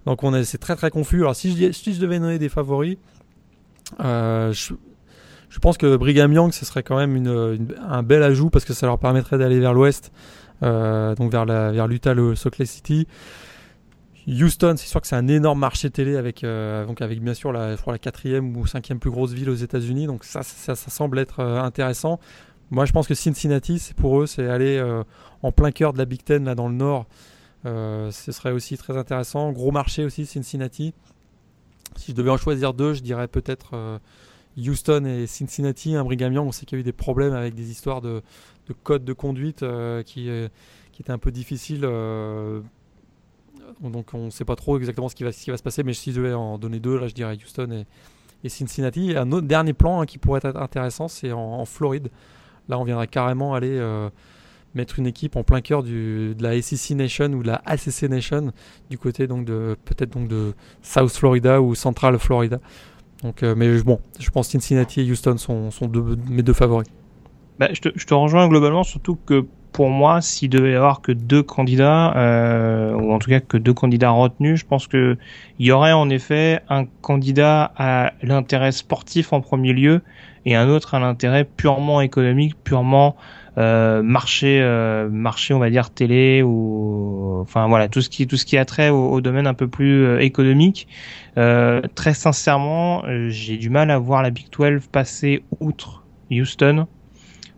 [0.05, 1.21] Donc on est, c'est très très confus.
[1.21, 2.97] Alors si je, si je devais donner des favoris,
[3.99, 8.73] euh, je, pense que Brigham Young ce serait quand même un bel ajout parce que
[8.73, 10.11] ça leur permettrait d'aller vers l'ouest,
[10.63, 13.07] euh, donc vers, vers l'Utah, le Salt Lake City.
[14.25, 17.51] Houston, c'est sûr que c'est un énorme marché télé avec, euh, donc avec bien sûr
[17.51, 20.07] la, je la quatrième ou cinquième plus grosse ville aux États-Unis.
[20.07, 22.19] Donc ça, ça, semble être intéressant.
[22.71, 25.03] Moi, je pense que Cincinnati, c'est pour eux, c'est aller euh,
[25.41, 27.05] en plein cœur de la Big Ten là dans le nord.
[27.65, 29.51] Euh, ce serait aussi très intéressant.
[29.51, 30.93] Gros marché aussi, Cincinnati.
[31.95, 33.99] Si je devais en choisir deux, je dirais peut-être euh,
[34.57, 35.95] Houston et Cincinnati.
[35.95, 38.21] Un Brigham Young, on sait qu'il y a eu des problèmes avec des histoires de,
[38.67, 39.63] de code de conduite
[40.05, 40.29] qui,
[40.91, 41.87] qui étaient un peu difficiles.
[43.81, 45.83] Donc on ne sait pas trop exactement ce qui, va, ce qui va se passer,
[45.83, 47.85] mais si je devais en donner deux, là je dirais Houston et,
[48.43, 49.15] et Cincinnati.
[49.15, 52.09] Un autre dernier plan hein, qui pourrait être intéressant, c'est en, Floride.
[52.69, 53.79] Là on viendrait carrément aller
[54.75, 58.51] mettre une équipe en plein cœur de la SEC Nation ou de la ACC Nation
[58.89, 62.59] du côté donc de peut-être donc de South Florida ou Central Florida.
[63.23, 65.69] Donc, euh, mais bon, je pense Cincinnati et Houston sont,
[66.29, 66.87] mes deux favoris.
[67.57, 71.41] Bah, je, te, rejoins globalement, surtout que pour moi, s'il devait y avoir que deux
[71.41, 75.17] candidats, euh, ou en tout cas que deux candidats retenus, je pense que
[75.57, 80.01] il y aurait en effet un candidat à l'intérêt sportif en premier lieu
[80.45, 83.15] et un autre à l'intérêt purement économique, purement
[83.57, 88.37] euh, marché, euh, marché, on va dire télé ou enfin voilà tout ce qui tout
[88.37, 90.87] ce qui a trait au, au domaine un peu plus euh, économique.
[91.37, 96.87] Euh, très sincèrement, j'ai du mal à voir la Big 12 passer outre Houston.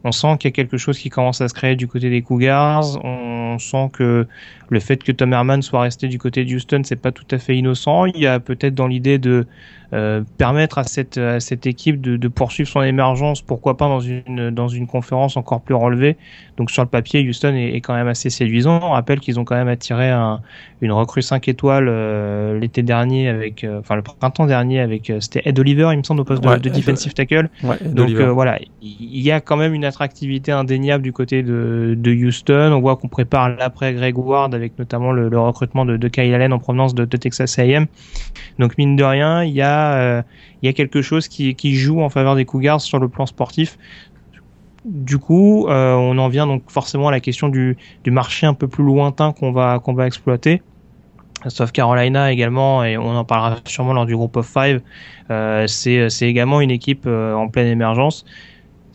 [0.04, 2.22] On sent qu'il y a quelque chose qui commence à se créer du côté des
[2.22, 3.04] Cougars.
[3.04, 4.28] On sent que
[4.70, 7.38] le fait que Tom Herman soit resté du côté de Houston, c'est pas tout à
[7.38, 8.06] fait innocent.
[8.06, 9.46] Il y a peut-être dans l'idée de
[9.94, 14.00] euh, permettre à cette, à cette équipe de, de, poursuivre son émergence, pourquoi pas dans
[14.00, 16.18] une, dans une conférence encore plus relevée.
[16.58, 18.80] Donc sur le papier, Houston est, est quand même assez séduisant.
[18.82, 20.42] On rappelle qu'ils ont quand même attiré un,
[20.82, 25.44] une recrue 5 étoiles euh, l'été dernier avec, euh, enfin le printemps dernier avec, c'était
[25.46, 27.50] Ed Oliver, il me semble, au poste ouais, de, de defensive tackle.
[27.64, 32.12] Ouais, Donc voilà, il y a quand même une attractivité indéniable du côté de, de
[32.12, 32.72] Houston.
[32.74, 36.54] On voit qu'on prépare l'après Greg Ward avec notamment le, recrutement de, de, Kyle Allen
[36.54, 37.86] en provenance de, Texas A&M.
[38.60, 40.22] Donc mine de rien, il y a euh,
[40.74, 43.78] quelque chose qui, joue en faveur des Cougars sur le plan sportif.
[44.86, 47.78] Du coup, euh, on en vient donc forcément à la question du,
[48.08, 50.62] marché un peu plus lointain qu'on va exploiter.
[51.48, 54.82] Sauf Carolina également, et on en parlera sûrement lors du groupe of five.
[55.30, 58.26] Euh, c'est également une équipe en pleine émergence.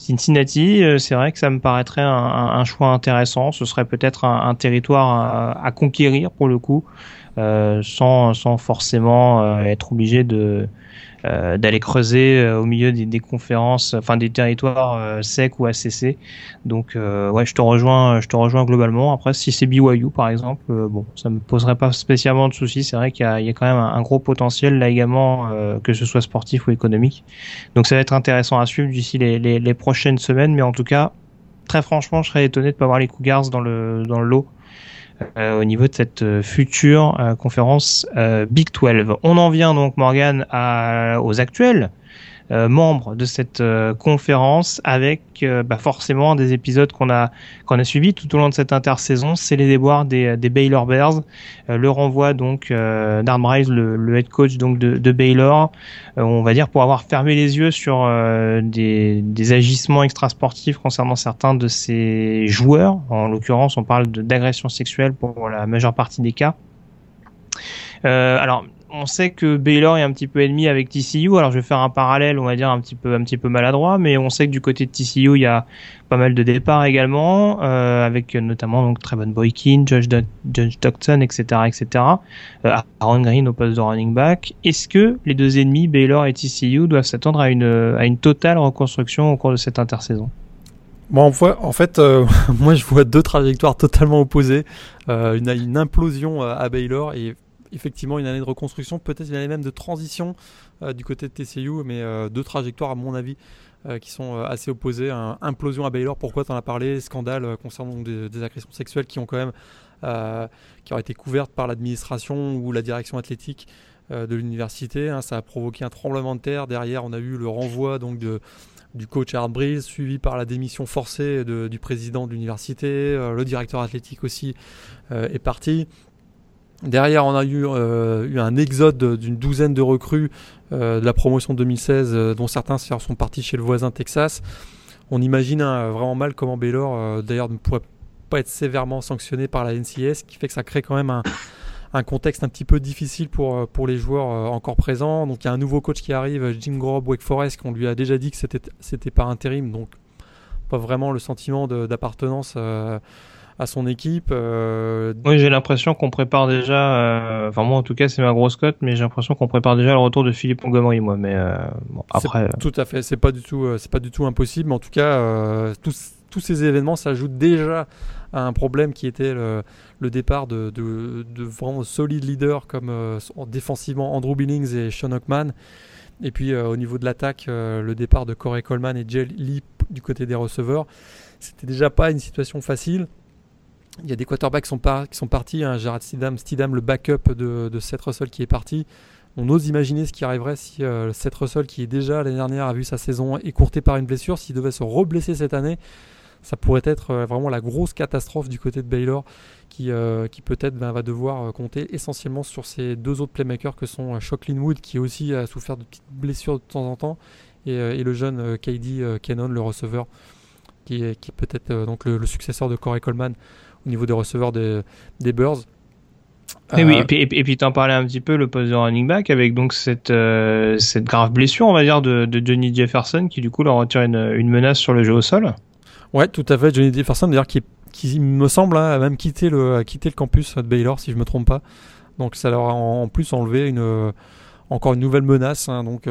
[0.00, 3.52] Cincinnati, euh, c'est vrai que ça me paraîtrait un, choix intéressant.
[3.52, 6.84] Ce serait peut-être un, territoire à, conquérir pour le coup,
[7.36, 10.68] euh, sans, sans forcément euh, être obligé de,
[11.24, 15.66] euh, d'aller creuser euh, au milieu des, des conférences, enfin des territoires euh, secs ou
[15.66, 16.16] ACC.
[16.64, 19.12] Donc euh, ouais, je te rejoins, je te rejoins globalement.
[19.12, 22.84] Après, si c'est BYU par exemple, bon, ça me poserait pas spécialement de soucis.
[22.84, 25.50] C'est vrai qu'il y, y, a quand même un, gros potentiel là également,
[25.82, 27.24] que ce soit sportif ou économique.
[27.74, 30.54] Donc ça va être intéressant à suivre d'ici les, les, les prochaines semaines.
[30.54, 31.12] Mais en tout cas,
[31.68, 34.46] très franchement, je serais étonné de pas voir les Cougars dans le, dans le lot.
[35.36, 38.06] Euh, au niveau de cette euh, future euh, conférence
[38.50, 39.16] Big 12.
[39.22, 40.46] On en vient donc, Morgan,
[41.22, 41.90] aux actuels
[42.50, 47.30] euh, membres de cette euh, conférence avec euh, bah forcément des épisodes qu'on a
[47.66, 49.36] qu'on a suivis tout au long de cette intersaison.
[49.36, 51.22] C'est les déboires des, euh, des Baylor Bears,
[51.68, 55.72] euh, le renvoi donc d'Arm le, le, head coach donc de, de Baylor,
[56.16, 58.08] on va dire pour avoir fermé les yeux sur
[58.62, 63.00] des, des, agissements extrasportifs concernant certains de ses joueurs.
[63.08, 66.54] En l'occurrence, on parle d'agression sexuelle pour la majeure partie des cas.
[68.04, 71.36] alors on sait que Baylor est un petit peu ennemi avec TCU.
[71.38, 74.30] Alors je vais faire un parallèle, on va dire un petit peu maladroit, mais on
[74.30, 75.66] sait que du côté de TCU, il y a
[76.08, 81.86] pas mal de départs également, euh, avec notamment donc Boykin, Josh, Do Docton, etc., etc.
[82.64, 84.54] Euh, Aaron Green au poste de running back.
[84.64, 89.36] Est-ce que les deux ennemis, Baylor et TCU, doivent s'attendre à une totale reconstruction au
[89.36, 90.30] cours de cette intersaison?
[91.10, 92.24] Bon, en fait, euh,
[92.58, 94.64] moi je vois deux trajectoires totalement opposées.
[95.08, 97.34] Une, implosion à Baylor et
[97.72, 100.34] effectivement une année de reconstruction, peut-être une année même de transition
[100.82, 103.36] euh, du côté de TCU, mais euh, deux trajectoires à mon avis
[103.86, 105.10] euh, qui sont assez opposées.
[105.40, 109.26] Implosion à Baylor, pourquoi tu en as parlé, scandale concernant des, agressions sexuelles qui ont
[109.26, 110.48] quand même
[110.96, 113.68] été couvertes par l'administration ou la direction athlétique
[114.10, 115.08] de l'université.
[115.08, 115.22] Hein.
[115.22, 116.66] Ça a provoqué un tremblement de terre.
[116.66, 121.44] Derrière, on a eu le renvoi du coach Art Breeze, suivi par la démission forcée
[121.44, 124.54] du président de l'université, le directeur athlétique aussi
[125.10, 125.86] est parti.
[126.82, 130.30] Derrière, on a euh, eu, un exode d'une douzaine de recrues
[130.72, 134.40] euh, de la promotion 2016, euh, dont certains sont partis chez le voisin Texas.
[135.10, 137.82] On imagine hein, vraiment mal comment Baylor, d'ailleurs, ne pourrait
[138.30, 141.10] pas être sévèrement sanctionné par la NCS, ce qui fait que ça crée quand même
[141.92, 145.26] un, contexte un petit peu difficile pour, pour les joueurs encore présents.
[145.26, 147.88] Donc il y a un nouveau coach qui arrive, Jim Grob Wake Forest, qu'on lui
[147.88, 148.36] a déjà dit que
[148.78, 149.90] c'était par intérim, donc
[150.68, 152.56] pas vraiment le sentiment d'appartenance
[153.60, 154.30] à son équipe.
[154.32, 155.12] Euh...
[155.26, 156.96] Oui, j'ai l'impression qu'on prépare déjà.
[156.96, 159.76] Euh, enfin, moi, en tout cas, c'est ma grosse cote, mais j'ai l'impression qu'on prépare
[159.76, 161.18] déjà le retour de Philippe Montgomery, moi.
[161.18, 161.58] Mais euh,
[162.10, 163.02] après, euh, tout à fait.
[163.02, 164.72] C'est pas du tout, c'est pas du tout impossible.
[164.72, 167.86] En tout cas, tous, tous ces événements s'ajoutent déjà
[168.32, 169.62] à un problème qui était le,
[170.10, 172.90] départ de, de, de, vraiment solides leaders comme
[173.46, 175.52] défensivement Andrew Billings et Sean Hockman.
[176.22, 180.00] Et puis au niveau de l'attaque, le départ de Corey Coleman et Jay Lee du
[180.00, 180.86] côté des receveurs.
[181.40, 183.06] C'était déjà pas une situation facile.
[184.02, 185.64] Il y a des quarterbacks qui sont, partis.
[185.64, 188.86] Hein, Jared Stidham, Stidham, le backup de, de Seth Russell qui est parti.
[189.36, 192.66] On ose imaginer ce qui arriverait si euh, Seth Russell, qui est déjà l'année dernière
[192.66, 195.78] a vu sa saison écourtée par une blessure, s'il devait se reblesser cette année,
[196.42, 199.24] ça pourrait être euh, vraiment la grosse catastrophe du côté de Baylor,
[199.68, 203.86] qui, euh, peut-être ben, va devoir euh, compter essentiellement sur ses deux autres playmakers que
[203.86, 207.18] sont Shocklin Wood, qui aussi a souffert de petites blessures de temps en temps,
[207.66, 210.06] et, le jeune KD Cannon, le receveur,
[210.86, 213.34] qui est, peut-être donc le, successeur de Corey Coleman
[213.86, 215.58] au niveau des receveurs des Bears.
[216.76, 218.74] Et oui, et euh, puis, et, et t'en parlais un petit peu le poste de
[218.74, 219.74] running back avec donc
[220.10, 223.76] euh, cette grave blessure, on va dire, de, de Johnny Jefferson qui du coup leur
[223.76, 225.54] retire une, menace sur le jeu au sol.
[226.12, 226.74] Ouais, tout à fait.
[226.74, 231.10] Johnny Jefferson, d'ailleurs, qui, me semble hein, a même quitté le campus de Baylor, si
[231.10, 231.60] je ne me trompe pas.
[232.18, 234.12] Donc ça leur a en plus enlevé euh,
[234.68, 235.68] encore une nouvelle menace.
[235.68, 235.84] Hein.
[235.84, 236.04] Donc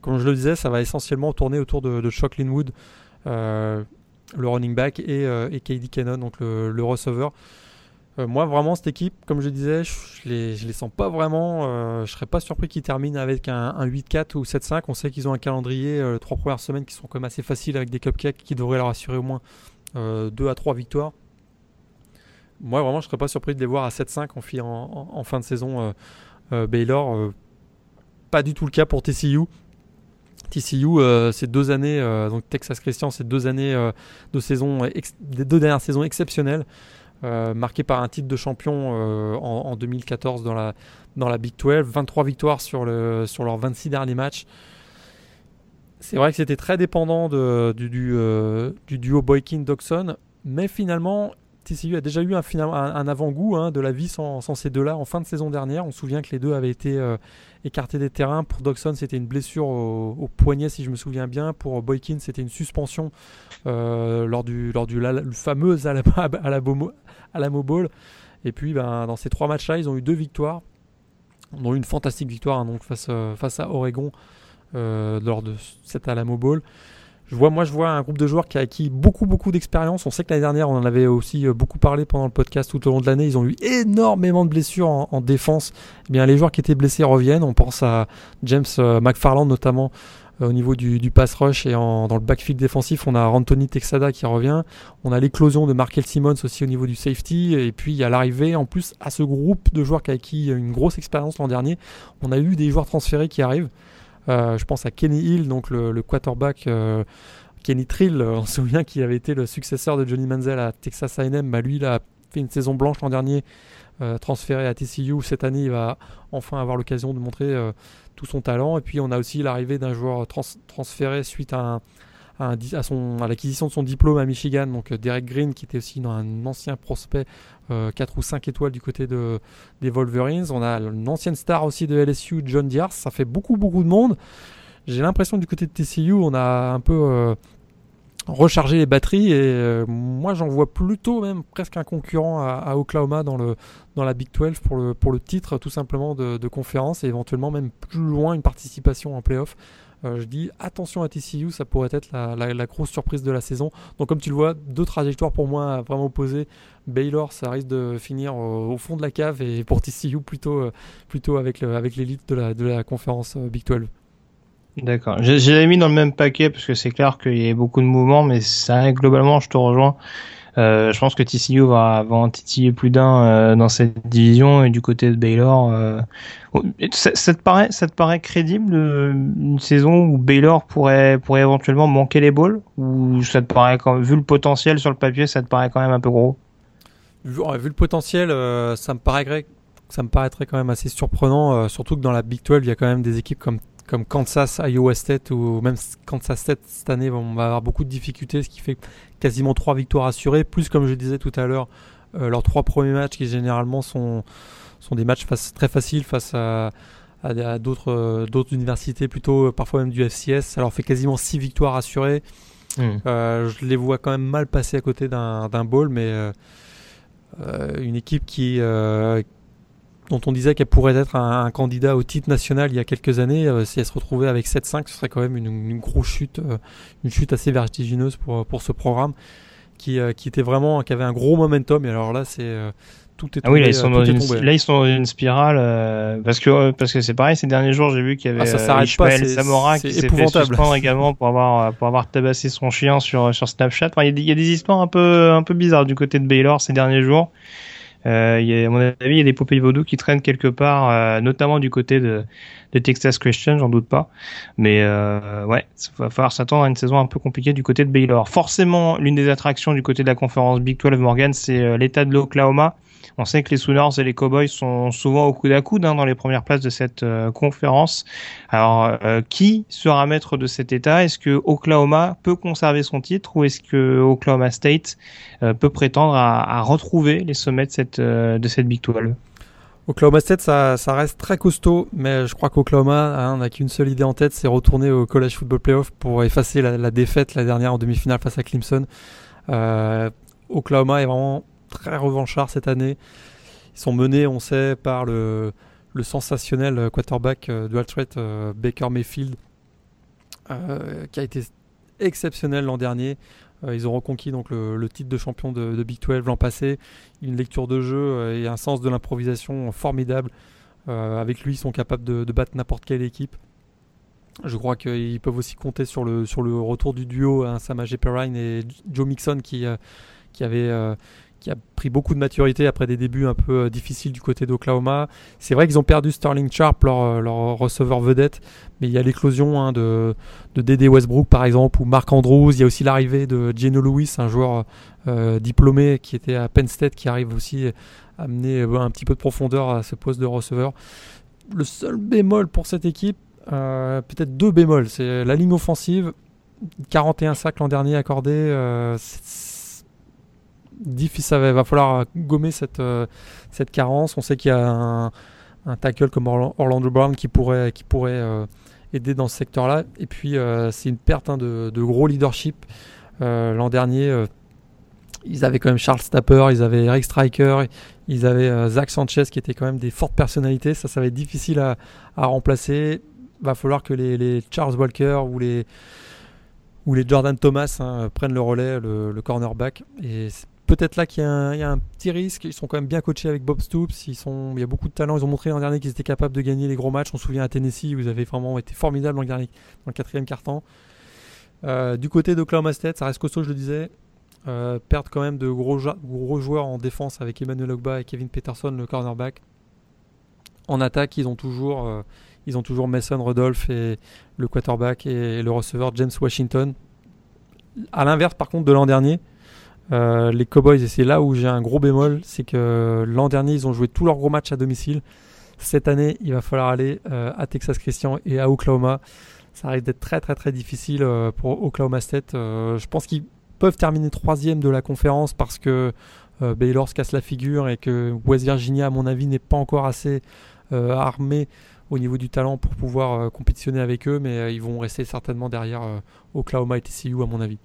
[0.00, 2.72] comme je le disais, ça va essentiellement tourner autour de, de Chuck Linwood
[4.36, 6.84] le running back et, euh, KD Cannon, donc le, le
[8.18, 9.92] euh, moi, vraiment, cette équipe, comme je disais, je,
[10.24, 11.62] je les, sens pas vraiment.
[11.64, 14.82] Euh, je serais pas surpris qu'ils terminent avec un, 8-4 ou 7-5.
[14.88, 17.42] On sait qu'ils ont un calendrier, les trois premières semaines, qui sont quand même assez
[17.42, 19.40] faciles avec des cupcakes qui devraient leur assurer au moins
[19.94, 21.12] 2 à 3 victoires
[22.60, 24.28] moi vraiment je ne serais pas surpris de les voir à 7-5
[24.60, 25.94] en, fin de saison
[26.50, 27.32] Baylor
[28.30, 29.40] pas du tout le cas pour TCU
[30.50, 33.92] TCU, euh, ces deux années, euh, donc Texas Christian, ces deux années euh,
[34.32, 34.80] de saison,
[35.20, 36.64] des deux dernières saisons exceptionnelles,
[37.22, 38.92] marquées par un titre de champion
[39.42, 40.72] en, 2014 dans la,
[41.16, 44.46] dans la Big 12, 23 victoires sur, le, sur leurs 26 derniers matchs.
[45.98, 51.32] C'est vrai que c'était très dépendant de, du, duo Boykin-Doxon, mais finalement,
[51.64, 54.96] TCU a déjà eu un, un avant-goût hein, de la vie sans, sans ces deux-là
[54.96, 55.84] en fin de saison dernière.
[55.84, 56.98] On se souvient que les deux avaient été
[57.64, 58.44] euh, écartés des terrains.
[58.44, 61.52] Pour Doxon, c'était une blessure au, poignet, si je me souviens bien.
[61.52, 63.10] Pour Boykin, c'était une suspension
[63.66, 65.00] euh, lors du, lors du
[65.32, 65.76] fameux
[67.32, 67.88] Alamo, Bowl.
[68.44, 70.62] Et puis, ben, dans ces trois matchs-là, ils ont eu deux victoires,
[71.52, 74.12] dont une fantastique victoire hein, euh, face à Oregon
[74.72, 76.62] lors de cet Alamo Bowl.
[77.30, 80.04] Je vois, moi, je vois un groupe de joueurs qui a acquis beaucoup, beaucoup d'expérience.
[80.04, 82.68] On sait que l'année dernière, on en avait aussi euh, beaucoup parlé pendant le podcast
[82.68, 83.24] tout au long de l'année.
[83.24, 85.72] Ils ont eu énormément de blessures en, défense.
[86.08, 87.44] Eh bien, les joueurs qui étaient blessés reviennent.
[87.44, 88.08] On pense à
[88.42, 89.92] James euh, McFarland notamment
[90.42, 93.06] euh, au niveau du, pass rush et dans le backfield défensif.
[93.06, 94.64] On a Anthony Texada qui revient.
[95.04, 97.54] On a l'éclosion de Markel Simmons aussi au niveau du safety.
[97.54, 100.14] Et puis, il y a l'arrivée en plus à ce groupe de joueurs qui a
[100.14, 101.78] acquis une grosse expérience l'an dernier.
[102.22, 103.68] On a eu des joueurs transférés qui arrivent.
[104.28, 106.66] Euh, je pense à Kenny Hill, donc le, quarterback.
[106.66, 107.04] Euh,
[107.62, 111.18] Kenny Trill, on se souvient qu'il avait été le successeur de Johnny Manziel à Texas
[111.18, 111.50] A&M.
[111.50, 112.00] Bah, lui, il a
[112.30, 113.44] fait une saison blanche l'an dernier,
[114.00, 115.20] euh, transféré à TCU.
[115.22, 115.98] Cette année, il va
[116.32, 117.54] enfin avoir l'occasion de montrer
[118.16, 118.78] tout son talent.
[118.78, 121.80] Et puis, on a aussi l'arrivée d'un joueur transféré suite à un,
[122.40, 126.02] à, à l'acquisition de son diplôme à Michigan, donc euh, Derek Green, qui était aussi
[126.04, 127.26] un ancien prospect
[127.68, 129.38] 4 euh, ou 5 étoiles du côté de,
[129.82, 130.46] des Wolverines.
[130.50, 132.92] On a une ancienne star aussi de LSU, John Diars.
[132.92, 134.16] Ça fait beaucoup, beaucoup de monde.
[134.86, 137.34] J'ai l'impression du côté de TCU, on a un peu euh,
[138.26, 143.36] rechargé les batteries et moi j'en vois plutôt même presque un concurrent à, Oklahoma dans,
[143.36, 143.56] le,
[143.94, 147.08] dans la Big 12 pour le, pour le titre tout simplement de, de conférence et
[147.08, 149.54] éventuellement même plus loin une participation en playoff.
[150.04, 153.70] Euh, je dis attention à TCU, ça pourrait être la, grosse surprise de la saison.
[153.98, 156.48] Donc comme tu le vois, deux trajectoires pour moi vraiment opposées.
[156.86, 160.72] Baylor, ça risque de finir au, fond de la cave et pour TCU plutôt, euh,
[161.08, 163.86] plutôt avec, l'élite de la, de la conférence euh, Big 12.
[164.78, 165.18] D'accord.
[165.20, 167.86] J'ai mis dans le même paquet parce que c'est clair qu'il y a beaucoup de
[167.86, 169.96] mouvements, mais ça, globalement, je te rejoins.
[170.58, 174.64] Euh, je pense que TCU va, va en titiller plus d'un euh, dans cette division
[174.64, 175.70] et du côté de Baylor.
[175.72, 176.00] Euh,
[176.92, 182.20] ça, te paraît, ça te paraît crédible une saison où Baylor pourrait, pourrait éventuellement manquer
[182.20, 185.48] les balls ou ça te paraît quand, vu le potentiel sur le papier, ça te
[185.48, 186.36] paraît quand même un peu gros?
[187.24, 188.30] Vu, le potentiel,
[188.76, 189.46] ça me paraît
[189.88, 192.70] ça me paraîtrait quand même assez surprenant, surtout que dans la Big 12, il y
[192.70, 193.58] a quand même des équipes comme
[193.90, 195.74] comme Kansas, Iowa State ou même
[196.06, 198.78] Kansas State cette année, on va avoir beaucoup de difficultés, ce qui fait
[199.18, 201.66] quasiment trois victoires assurées, plus comme je disais tout à l'heure,
[202.14, 204.22] euh, leurs trois premiers matchs qui généralement sont,
[204.78, 206.70] sont des matchs très faciles face à,
[207.24, 210.42] à, d'autres, euh, d'autres universités, plutôt euh, parfois même du FCS.
[210.42, 212.22] Ça leur fait quasiment six victoires assurées.
[212.78, 212.98] Hmm.
[213.04, 216.30] je les vois quand même mal passer à côté d'un, d'un bowl, mais
[217.80, 218.60] une équipe qui
[220.10, 223.18] dont on disait qu'elle pourrait être un, candidat au titre national il y a quelques
[223.18, 226.40] années, euh, si elle se retrouvait avec 7-5, ce serait quand même une, grosse chute,
[226.40, 226.58] euh,
[227.04, 229.14] une chute assez vertigineuse pour, pour ce programme
[229.78, 231.86] qui, euh, qui était vraiment, qui avait un gros momentum.
[231.86, 232.56] Et alors là, c'est
[233.16, 235.04] tout est tombé, ah oui, là ils sont, dans une, là, ils sont dans une
[235.04, 237.36] spirale parce que parce que c'est pareil.
[237.36, 240.74] Ces derniers jours, j'ai vu qu'il y avait ah, Ishmael Samora qui s'est fait suspendre
[240.74, 243.90] également pour avoir pour avoir tabassé son chien sur sur Snapchat.
[243.98, 246.72] il, y a des, histoires un peu un peu bizarres du côté de Baylor ces
[246.72, 247.30] derniers jours.
[248.06, 250.48] Euh, y a, à mon avis, il y a des poupées vaudou qui traînent quelque
[250.48, 252.24] part, euh, notamment du côté de,
[252.72, 254.10] de Texas Christian, j'en doute pas.
[254.56, 257.84] Mais euh, ouais, il va falloir s'attendre à une saison un peu compliquée du côté
[257.84, 258.28] de Baylor.
[258.28, 262.04] Forcément, l'une des attractions du côté de la conférence Big 12 Morgan, c'est euh, l'état
[262.04, 262.76] de l'Oklahoma.
[263.18, 265.94] On sait que les Sooners et les Cowboys sont souvent au coude à coude hein,
[265.94, 268.04] dans les premières places de cette euh, conférence.
[268.48, 271.04] Alors, euh, qui sera maître de cet état?
[271.04, 274.96] Est-ce que Oklahoma peut conserver son titre ou est-ce que Oklahoma State
[275.42, 279.14] euh, peut prétendre à, retrouver les sommets de cette, de cette Big 12
[279.88, 284.04] Oklahoma State, ça, reste très costaud, mais je crois qu'Oklahoma hein, n'a qu'une seule idée
[284.04, 287.74] en tête, c'est retourner au College Football Playoff pour effacer la, la défaite la dernière
[287.74, 288.86] en demi-finale face à Clemson.
[290.50, 292.98] Oklahoma est vraiment très revanchard cette année.
[293.74, 295.52] Ils sont menés, on sait, par le,
[296.02, 299.36] sensationnel quarterback euh, de Altret, euh, Baker Mayfield,
[300.50, 301.42] euh, qui a été
[301.98, 303.16] exceptionnel l'an dernier.
[303.66, 306.78] ils ont reconquis donc le, titre de champion de, Big 12 l'an passé.
[307.22, 310.30] Une lecture de jeu et un sens de l'improvisation formidable.
[310.88, 313.36] avec lui, ils sont capables de, battre n'importe quelle équipe.
[314.44, 317.94] Je crois qu'ils peuvent aussi compter sur le, sur le retour du duo hein, Samaj
[317.98, 318.60] Perrine et
[318.90, 319.66] Joe Mixon qui,
[320.32, 320.96] qui avait
[321.40, 324.46] qui a pris beaucoup de maturité après des débuts un peu euh, difficiles du côté
[324.46, 325.08] d'Oklahoma.
[325.38, 328.40] C'est vrai qu'ils ont perdu Sterling Sharp, leur, euh, leur, receveur vedette,
[328.80, 330.14] mais il y a l'éclosion hein, de,
[330.54, 332.52] de Dédé Westbrook par exemple, ou Mark Andrews.
[332.52, 334.64] Il y a aussi l'arrivée de Geno Lewis, un joueur
[335.08, 337.68] euh, diplômé qui était à Penn State, qui arrive aussi
[338.18, 340.74] à amener un petit peu de profondeur à ce poste de receveur.
[341.54, 343.16] Le seul bémol pour cette équipe,
[343.46, 344.90] peut-être deux bémols.
[344.90, 346.12] C'est la ligne offensive,
[346.90, 348.94] 41 sacs l'an dernier accordés.
[350.80, 352.82] Difficile, va, falloir gommer cette,
[353.50, 354.16] cette carence.
[354.16, 355.10] On sait qu'il y a
[355.66, 358.22] un, tackle comme Orlando Brown qui pourrait, qui pourrait
[358.92, 359.84] aider dans ce secteur-là.
[359.98, 360.36] Et puis,
[360.70, 362.66] c'est une perte hein, de, de, gros leadership.
[363.20, 364.26] l'an dernier,
[365.24, 367.64] ils avaient quand même Charles Stapper, ils avaient Eric Striker,
[368.08, 370.74] ils avaient euh, Zach Sanchez qui étaient quand même des fortes personnalités.
[370.74, 371.76] Ça, ça va être difficile à,
[372.16, 373.02] à remplacer.
[373.42, 375.66] Va falloir que les, Charles Walker ou les,
[376.86, 379.82] ou les Jordan Thomas hein, prennent le relais, le, cornerback.
[380.02, 380.28] Et
[380.76, 382.44] peut-être là qu'il y, a un petit risque.
[382.44, 384.06] Ils sont quand même bien coachés avec Bob Stoops.
[384.06, 384.14] Il
[384.58, 385.18] y a beaucoup de talent.
[385.18, 387.10] Ils ont montré l'an dernier qu'ils étaient capables de gagner les gros matchs.
[387.12, 389.92] On se souvient à Tennessee, vous avez vraiment été formidable dans le, dernier, dans le
[389.92, 390.62] quatrième quart-temps.
[391.64, 393.90] Euh, du côté d'Oklahoma State, ça reste costaud, je le disais.
[394.46, 398.70] Euh, perdre quand même de gros, joueurs en défense avec Emmanuel Ogba et Kevin Peterson,
[398.70, 399.42] le cornerback.
[400.68, 402.02] En attaque, ils ont toujours, euh,
[402.86, 403.98] Mason Rudolph et
[404.36, 406.74] le quarterback et le receveur James Washington.
[407.92, 409.18] À l'inverse, par contre, de l'an dernier,
[409.92, 413.54] euh, les Cowboys, et c'est là où j'ai un gros bémol, c'est que l'an dernier,
[413.54, 415.02] ils ont joué tous leurs gros matchs à domicile.
[415.58, 419.02] Cette année, il va falloir aller à Texas Christian et à Oklahoma.
[419.52, 422.30] Ça risque d'être très très très difficile pour Oklahoma State.
[422.32, 423.24] je pense qu'ils
[423.58, 425.92] peuvent terminer troisième de la conférence parce que
[426.42, 429.56] euh, Baylor se casse la figure et que West Virginia, à mon avis, n'est pas
[429.56, 430.22] encore assez
[430.72, 431.48] euh, armé
[431.90, 435.48] au niveau du talent pour pouvoir euh, compétitionner avec eux, mais ils vont rester certainement
[435.48, 435.82] derrière
[436.34, 437.58] Oklahoma et TCU, à mon avis.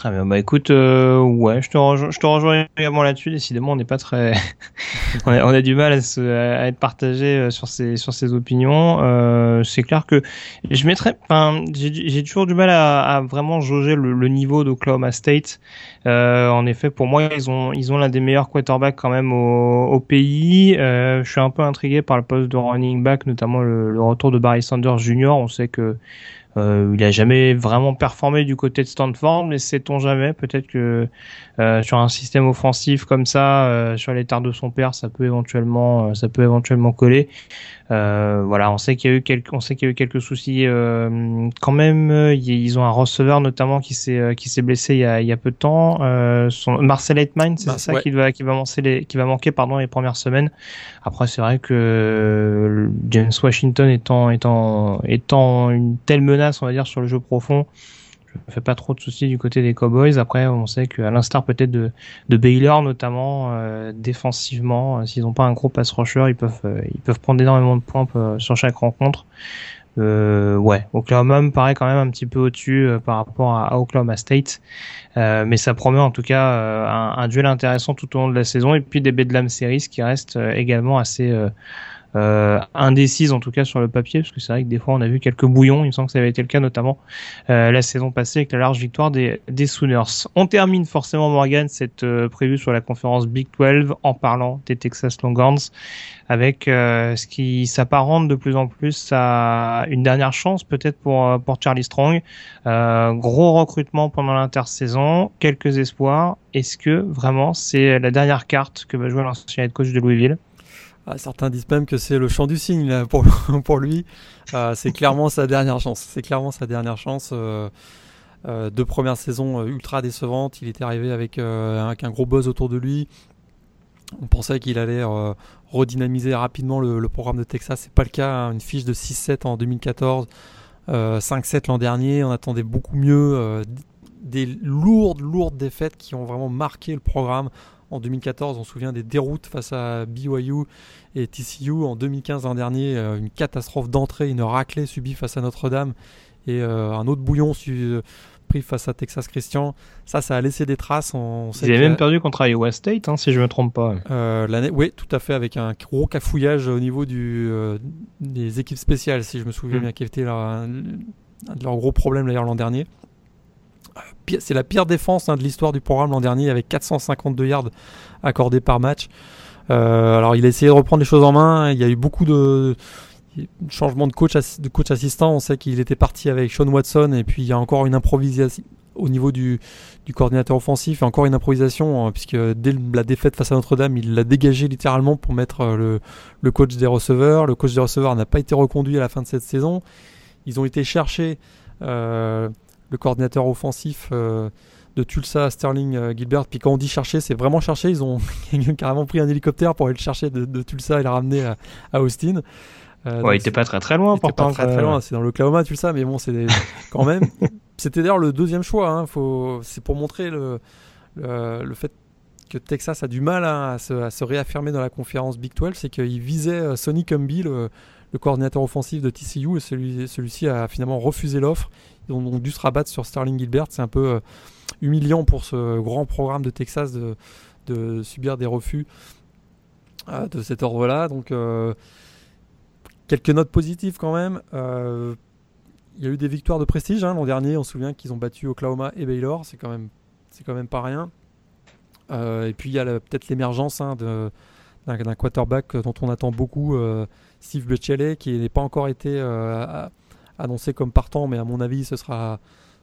[0.00, 0.24] Très bien.
[0.24, 3.30] Bah écoute, euh, ouais, je te, rejoins, je te rejoins également là-dessus.
[3.30, 4.32] Décidément, on n'est pas très,
[5.26, 9.00] on, a, du mal à, se, à être partagé euh, sur ces sur ces opinions.
[9.02, 10.22] Euh, c'est clair que
[10.70, 15.12] je mettrais, enfin, j'ai toujours du mal à, à vraiment jauger le, le niveau d'Oklahoma
[15.12, 15.60] State.
[16.06, 19.34] Euh, en effet, pour moi, ils ont ils ont l'un des meilleurs quarterbacks quand même
[19.34, 20.78] au, au pays.
[20.78, 24.00] Euh, je suis un peu intrigué par le poste de running back, notamment le, le
[24.00, 25.28] retour de Barry Sanders Jr.
[25.28, 25.98] On sait que
[26.56, 31.08] euh, il a jamais vraiment performé du côté de Stanford, mais sait-on jamais Peut-être que
[31.58, 35.24] euh, sur un système offensif comme ça, euh, sur les de son père, ça peut
[35.24, 37.28] éventuellement, ça peut éventuellement coller.
[37.90, 39.94] Euh, voilà, on sait qu'il y a eu quelques, on sait qu'il y a eu
[39.94, 40.64] quelques soucis
[41.60, 42.32] quand même.
[42.32, 45.32] Ils ont un receveur notamment qui s'est qui s'est blessé il y, a, il y
[45.32, 45.98] a peu de temps.
[46.50, 49.78] son, Marcel Eitman, c'est ça qui va qui va manquer les qui va manquer pardon
[49.78, 50.50] les premières semaines.
[51.02, 56.86] Après, c'est vrai que James Washington étant étant étant une telle menace, on va dire
[56.86, 57.66] sur le jeu profond
[58.32, 60.18] je me fais pas trop de soucis du côté des Cowboys.
[60.18, 61.92] Après, on sait qu'à l'instar peut-être de,
[62.28, 66.82] Baylor notamment, euh, défensivement, euh, s'ils n'ont pas un gros pass rusher, ils peuvent euh,
[66.94, 68.06] ils peuvent prendre énormément de points
[68.38, 69.26] sur chaque rencontre.
[69.98, 74.16] Euh, ouais, Oklahoma me paraît quand même un petit peu au-dessus par rapport à, Oklahoma
[74.16, 74.60] State,
[75.16, 78.44] mais ça promet en tout cas un, un, duel intéressant tout au long de la
[78.44, 81.50] saison et puis des Bedlam Series qui restent également assez euh,
[82.14, 85.00] indécise en tout cas sur le papier, parce que c'est vrai que des fois on
[85.00, 86.98] a vu quelques bouillons, il me semble que ça avait été le cas notamment
[87.48, 90.26] euh, la saison passée avec la large victoire des, des Sooners.
[90.34, 94.76] On termine forcément Morgan cette euh, prévue sur la conférence Big 12 en parlant des
[94.76, 95.70] Texas Longhorns
[96.30, 101.26] avec euh, ce qui s'apparente de plus en plus à une dernière chance peut-être pour
[101.26, 102.22] euh, pour Charlie Strong.
[102.66, 106.36] Euh, gros recrutement pendant l'intersaison, quelques espoirs.
[106.54, 110.38] Est-ce que vraiment c'est la dernière carte que va jouer l'ancien head coach de Louisville?
[111.12, 113.04] Ah, certains disent même que c'est le chant du cygne
[113.64, 114.04] pour, lui.
[114.54, 116.06] Euh, c'est clairement sa dernière chance.
[116.08, 117.30] C'est clairement sa dernière chance.
[117.32, 117.68] Euh,
[118.46, 120.62] euh, deux premières saisons ultra décevantes.
[120.62, 123.08] Il était arrivé avec, avec, un gros buzz autour de lui.
[124.22, 125.02] On pensait qu'il allait
[125.72, 127.80] redynamiser rapidement le, programme de Texas.
[127.80, 128.30] C'est pas le cas.
[128.30, 128.52] Hein.
[128.52, 130.28] Une fiche de 6-7 en 2014,
[130.88, 132.22] 5-7 l'an dernier.
[132.22, 133.62] On attendait beaucoup mieux.
[134.22, 137.50] des lourdes, lourdes défaites qui ont vraiment marqué le programme
[137.90, 140.64] en 2014, on se souvient des déroutes face à BYU
[141.14, 141.72] et TCU.
[141.72, 145.94] En 2015, l'an dernier, euh, une catastrophe d'entrée, une raclée subie face à Notre-Dame
[146.46, 148.02] et euh, un autre bouillon euh,
[148.48, 149.74] pris face à Texas Christian.
[150.06, 151.14] Ça, ça a laissé des traces.
[151.14, 153.96] On Ils avaient même perdu contre Iowa State, hein, si je ne me trompe pas.
[154.46, 157.50] l'année, oui, tout à fait, avec un gros cafouillage au niveau du,
[158.20, 159.82] des équipes spéciales, si je me souviens mm.
[159.82, 160.68] bien, qui était leur, un
[161.56, 162.86] de leurs gros problèmes d'ailleurs l'an dernier
[164.38, 167.70] c'est la pire défense hein, de l'histoire du programme l'an dernier avec 452 yards
[168.22, 169.08] accordés par match.
[169.70, 171.70] Euh, alors il a essayé de reprendre les choses en main.
[171.70, 172.76] Il y a eu beaucoup de
[173.68, 175.32] changements de coach, de coach assistant.
[175.32, 177.94] On sait qu'il était parti avec Sean Watson et puis il y a encore une
[177.94, 178.62] improvisation
[178.96, 179.60] au niveau du,
[180.14, 184.14] coordinateur offensif et encore une improvisation hein, puisque dès la défaite face à Notre-Dame, il
[184.14, 185.98] l'a dégagé littéralement pour mettre euh,
[186.40, 187.46] le, coach des receveurs.
[187.46, 189.82] Le coach des receveurs n'a pas été reconduit à la fin de cette saison.
[190.46, 191.38] Ils ont été chercher
[191.82, 192.48] euh,
[192.90, 194.50] le coordinateur offensif euh,
[194.96, 196.46] de Tulsa, Sterling euh, Gilbert.
[196.46, 197.90] Puis quand on dit chercher, c'est vraiment chercher.
[197.90, 198.18] Ils ont
[198.76, 201.52] carrément pris un hélicoptère pour aller le chercher de, Tulsa et le ramener
[201.92, 202.42] à, Austin.
[203.06, 204.48] Euh, ouais, il était pas très très loin, pourtant.
[204.48, 206.46] Pas très très loin, c'est dans l'Oklahoma, tu le sais, mais bon, c'est
[206.90, 207.22] quand même.
[207.78, 208.90] C'était d'ailleurs le deuxième choix.
[208.90, 209.60] Hein, faut...
[209.62, 210.60] C'est pour montrer le,
[211.16, 211.92] le, fait
[212.50, 215.54] que Texas a du mal hein, à, se, à, se, réaffirmer dans la conférence Big
[215.54, 217.70] 12, c'est qu'il visait Sonny Cumby, le,
[218.12, 221.70] le, coordinateur offensif de TCU, et celui, celui-ci a finalement refusé l'offre.
[222.10, 223.66] Ont donc dû se rabattre sur Sterling Gilbert.
[223.70, 224.20] C'est un peu euh,
[224.80, 228.86] humiliant pour ce grand programme de Texas de, subir des refus
[230.08, 231.06] de cet ordre-là.
[231.06, 231.32] Donc
[233.10, 234.40] Quelques notes positives quand même.
[234.54, 235.16] Euh,
[235.98, 237.56] il y a eu des victoires de prestige hein, l'an dernier.
[237.56, 239.44] On se souvient qu'ils ont battu Oklahoma et Baylor.
[239.44, 241.10] C'est quand même, pas rien.
[242.12, 246.76] Euh, et puis il y a peut-être l'émergence hein, d'un, quarterback dont on attend beaucoup,
[246.76, 247.04] euh,
[247.40, 249.20] Steve Butchelle, qui n'est pas encore été
[250.40, 252.40] annoncé comme partant, mais à mon avis, ce sera,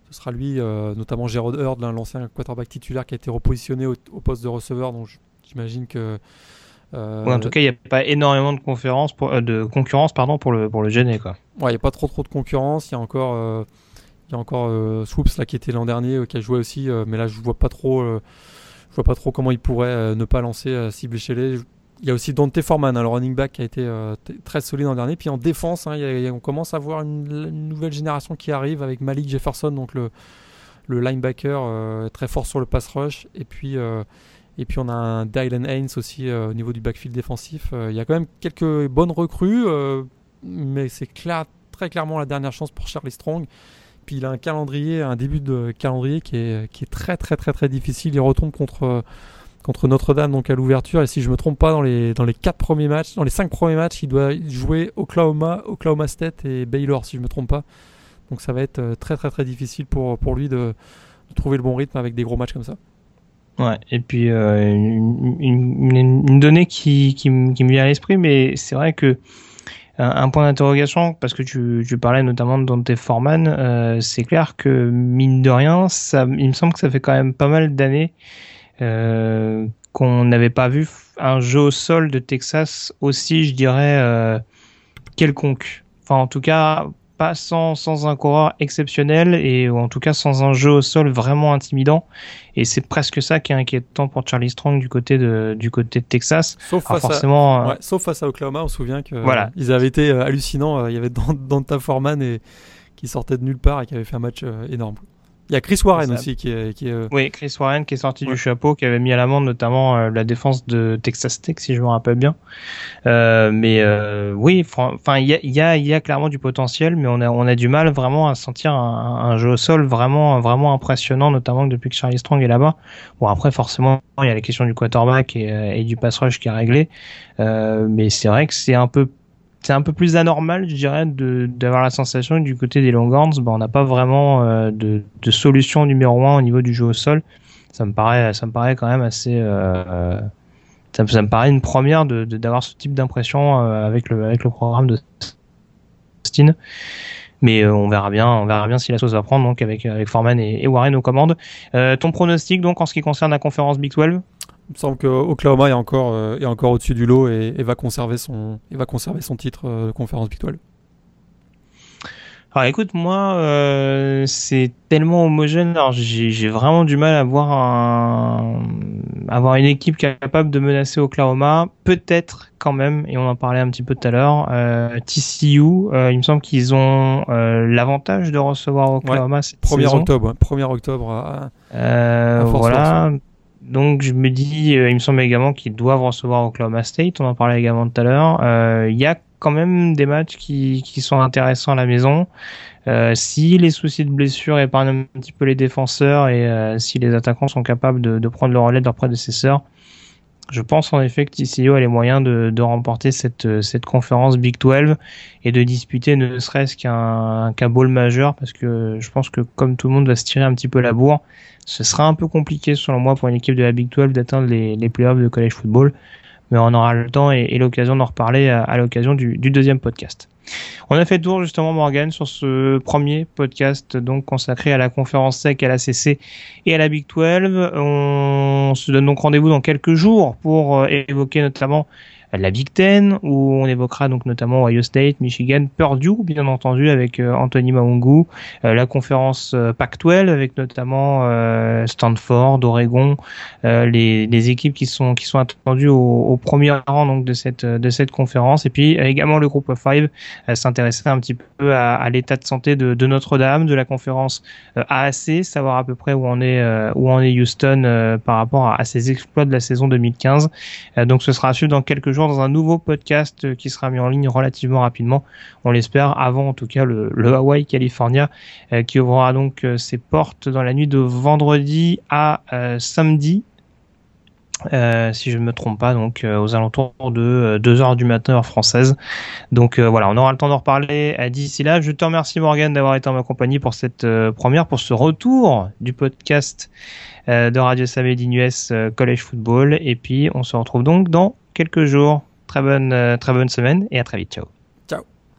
[0.09, 4.43] ce sera lui, notamment Gerard Hurd, l'ancien quarterback titulaire qui a été repositionné au, poste
[4.43, 4.93] de receveur.
[4.93, 5.07] Donc
[5.43, 6.19] j'imagine que
[6.93, 10.13] euh, en tout cas, il n'y a pas énormément de, conférences pour, euh, de concurrence
[10.13, 11.19] pardon, pour, le, pour le gêner.
[11.19, 11.35] Quoi.
[11.59, 12.89] Ouais, il n'y a pas trop, trop de concurrence.
[12.89, 13.63] Il y a encore, euh,
[14.29, 16.89] il y a encore Swoops là, qui était l'an dernier, qui a joué aussi.
[17.07, 20.25] mais là, je ne vois, pas trop, je vois pas trop comment il pourrait ne
[20.25, 21.17] pas lancer Cible
[22.01, 24.95] Il y a aussi Dante Foreman, le running back qui a été très solide l'an
[24.95, 25.15] dernier.
[25.15, 25.97] Puis en défense, hein,
[26.31, 30.11] on commence à voir une, nouvelle génération qui arrive avec Malik Jefferson, donc le,
[30.87, 33.27] linebacker très fort sur le pass rush.
[33.33, 33.77] Et puis
[34.57, 37.69] et puis on a un Dylan Haynes aussi euh, au niveau du backfield défensif.
[37.73, 40.03] Euh, il y a quand même quelques bonnes recrues, euh,
[40.43, 43.45] mais c'est clair, très clairement la dernière chance pour Charlie Strong.
[44.07, 47.35] Puis il a un calendrier, un début de calendrier qui est, qui est très très
[47.35, 48.15] très très difficile.
[48.15, 49.03] Il retombe contre,
[49.67, 51.01] contre Notre-Dame donc à l'ouverture.
[51.03, 53.29] Et si je me trompe pas, dans les, dans les quatre premiers matchs, dans les
[53.29, 57.49] cinq premiers matchs, il doit jouer Oklahoma, Oklahoma State et Baylor si je me trompe
[57.49, 57.63] pas.
[58.31, 60.73] Donc ça va être très très très difficile pour, pour lui de
[61.35, 62.77] trouver le bon rythme avec des gros matchs comme ça.
[63.59, 68.93] Ouais, et puis euh, une, donnée qui, qui, me vient à l'esprit, mais c'est vrai
[68.93, 69.17] que
[69.97, 74.55] un, point d'interrogation, parce que tu, tu, parlais notamment de Dante Foreman, euh, c'est clair
[74.55, 77.75] que mine de rien, ça, il me semble que ça fait quand même pas mal
[77.75, 83.97] d'années euh, qu'on n'avait pas vu un jeu au sol de Texas aussi, je dirais,
[83.99, 84.39] euh,
[85.15, 85.83] quelconque.
[86.03, 86.85] Enfin, en tout cas,
[87.17, 90.81] pas sans, sans un coureur exceptionnel et ou en tout cas sans un jeu au
[90.81, 92.05] sol vraiment intimidant.
[92.55, 95.99] Et c'est presque ça qui est inquiétant pour Charlie Strong du côté de, du côté
[95.99, 96.57] de Texas.
[96.69, 99.49] Sauf, face, forcément, à, euh, sauf face à Oklahoma, on se souvient que voilà.
[99.55, 100.87] ils avaient été euh, hallucinants.
[100.87, 102.39] Il y avait Danta Foreman et,
[102.95, 104.95] qui sortait de nulle part et qui avait fait un match euh, énorme.
[105.49, 106.73] Il y a Chris Warren aussi qui est.
[106.73, 109.45] Qui euh, Oui, Chris Warren qui est sorti du chapeau, qui avait mis à l'amende
[109.45, 112.35] notamment euh, la défense de Texas Tech, si je me rappelle bien.
[113.05, 116.97] Euh, mais euh, oui, enfin, il y a, y, a, y a clairement du potentiel,
[116.97, 119.85] mais on a, on a du mal vraiment à sentir un, un jeu au sol
[119.85, 122.75] vraiment, vraiment impressionnant, notamment depuis que Charlie Strong est là-bas.
[123.21, 126.39] Bon, après, forcément, il y a la question du quarterback et, et du pass rush
[126.39, 126.89] qui est réglé.
[127.39, 129.07] mais c'est vrai que c'est un peu
[129.67, 133.33] c'est un peu plus anormal, je dirais, d'avoir la sensation que du côté des Longhorns,
[133.41, 136.85] bah, on n'a pas vraiment euh, de, de, solution numéro un au niveau du jeu
[136.85, 137.21] au sol.
[137.73, 139.37] Ça me paraît, ça me paraît quand même assez.
[139.37, 140.21] Euh,
[140.93, 144.51] ça, me paraît une première d'avoir de, ce type d'impression euh, avec le avec le
[144.51, 144.99] programme de
[146.23, 146.53] Austin.
[147.41, 150.07] Mais on verra bien, on verra bien si la sauce va prendre donc avec avec
[150.07, 151.35] Foreman et, et Warren aux commandes.
[151.73, 154.21] ton pronostic donc en ce qui concerne la conférence Big 12
[154.69, 157.75] il me semble que Oklahoma est encore, euh, est encore au-dessus du lot et, va
[157.75, 160.39] conserver son, va conserver son titre euh, de conférence Big
[162.53, 165.69] Alors écoute, moi, euh, c'est tellement homogène.
[165.69, 168.61] Alors j'ai vraiment du mal à voir un,
[169.29, 171.67] avoir une équipe capable de menacer Oklahoma.
[171.85, 174.49] Peut-être quand même, et on en parlait un petit peu tout à l'heure,
[175.05, 175.61] TCU.
[176.11, 179.37] il me semble qu'ils ont l'avantage de recevoir Oklahoma.
[179.37, 181.09] Ouais, 1er octobre, 1er octobre.
[181.09, 183.11] À, à voilà.
[183.67, 187.19] Donc je me dis, euh, il me semble également qu'ils doivent recevoir Oklahoma State.
[187.19, 188.39] On en parlait également tout à l'heure.
[188.41, 192.27] Euh, il y a quand même des matchs qui, sont intéressants à la maison.
[192.87, 197.13] Euh, si les soucis de blessure épargnent un petit peu les défenseurs et si les
[197.13, 199.63] attaquants sont capables de, prendre le relais de leurs prédécesseurs,
[200.49, 204.95] je pense en effet que TCO a les moyens de, remporter cette, conférence Big 12
[205.43, 209.89] et de disputer ne serait-ce qu'un qu'un majeur parce que je pense que comme tout
[209.89, 211.21] le monde va se tirer un petit peu la bourre,
[211.67, 214.47] ce sera un peu compliqué selon moi pour une équipe de la Big 12 d'atteindre
[214.47, 215.93] les, playoffs de college football,
[216.49, 220.29] mais on aura le temps et, l'occasion d'en reparler à, l'occasion du, du, deuxième podcast.
[220.89, 225.39] On a fait tour justement Morgan sur ce premier podcast donc consacré à la conférence
[225.39, 226.19] SEC, à la CC
[226.65, 227.71] et à la Big 12.
[227.75, 231.85] On se donne donc rendez-vous dans quelques jours pour euh, évoquer notamment
[232.33, 237.19] la Big Ten, où on évoquera donc notamment Ohio State, Michigan, Purdue, bien entendu, avec
[237.19, 238.25] euh, Anthony Maungu,
[238.65, 241.27] euh, la conférence euh, Pac-12, avec notamment
[241.85, 243.17] Stanford, Oregon,
[243.63, 247.65] les, les, équipes qui sont qui sont attendues au, au, premier rang donc de cette
[247.65, 250.09] de cette conférence, et puis également le groupe of five
[250.53, 254.43] s'intéresser un petit peu à, à l'état de santé de, de Notre-Dame, de la conférence
[254.75, 256.61] AAC, savoir à peu près où on est
[256.95, 260.49] où en est Houston par rapport à, à, ses exploits de la saison 2015.
[261.05, 263.99] donc ce sera à suivre dans quelques dans un nouveau podcast euh, qui sera mis
[263.99, 265.23] en ligne relativement rapidement.
[265.63, 268.31] On l'espère avant en tout cas le, Hawaii California
[268.73, 272.41] euh, qui ouvrira donc euh, ses portes dans la nuit de vendredi à
[272.79, 273.43] samedi
[274.71, 278.45] si je ne me trompe pas, donc aux alentours de 2 heures du matin heure
[278.45, 278.95] française.
[279.51, 281.79] Donc voilà, on aura le temps d'en reparler d'ici là.
[281.79, 285.69] Je te remercie Morgan d'avoir été en ma compagnie pour cette première, pour ce retour
[285.79, 286.71] du podcast
[287.27, 289.77] de Radio Samedi US College Football.
[289.79, 292.21] Et puis on se retrouve donc dans quelques jours.
[292.45, 294.31] Très bonne, euh, très bonne semaine et à très vite.
[294.31, 294.56] Ciao.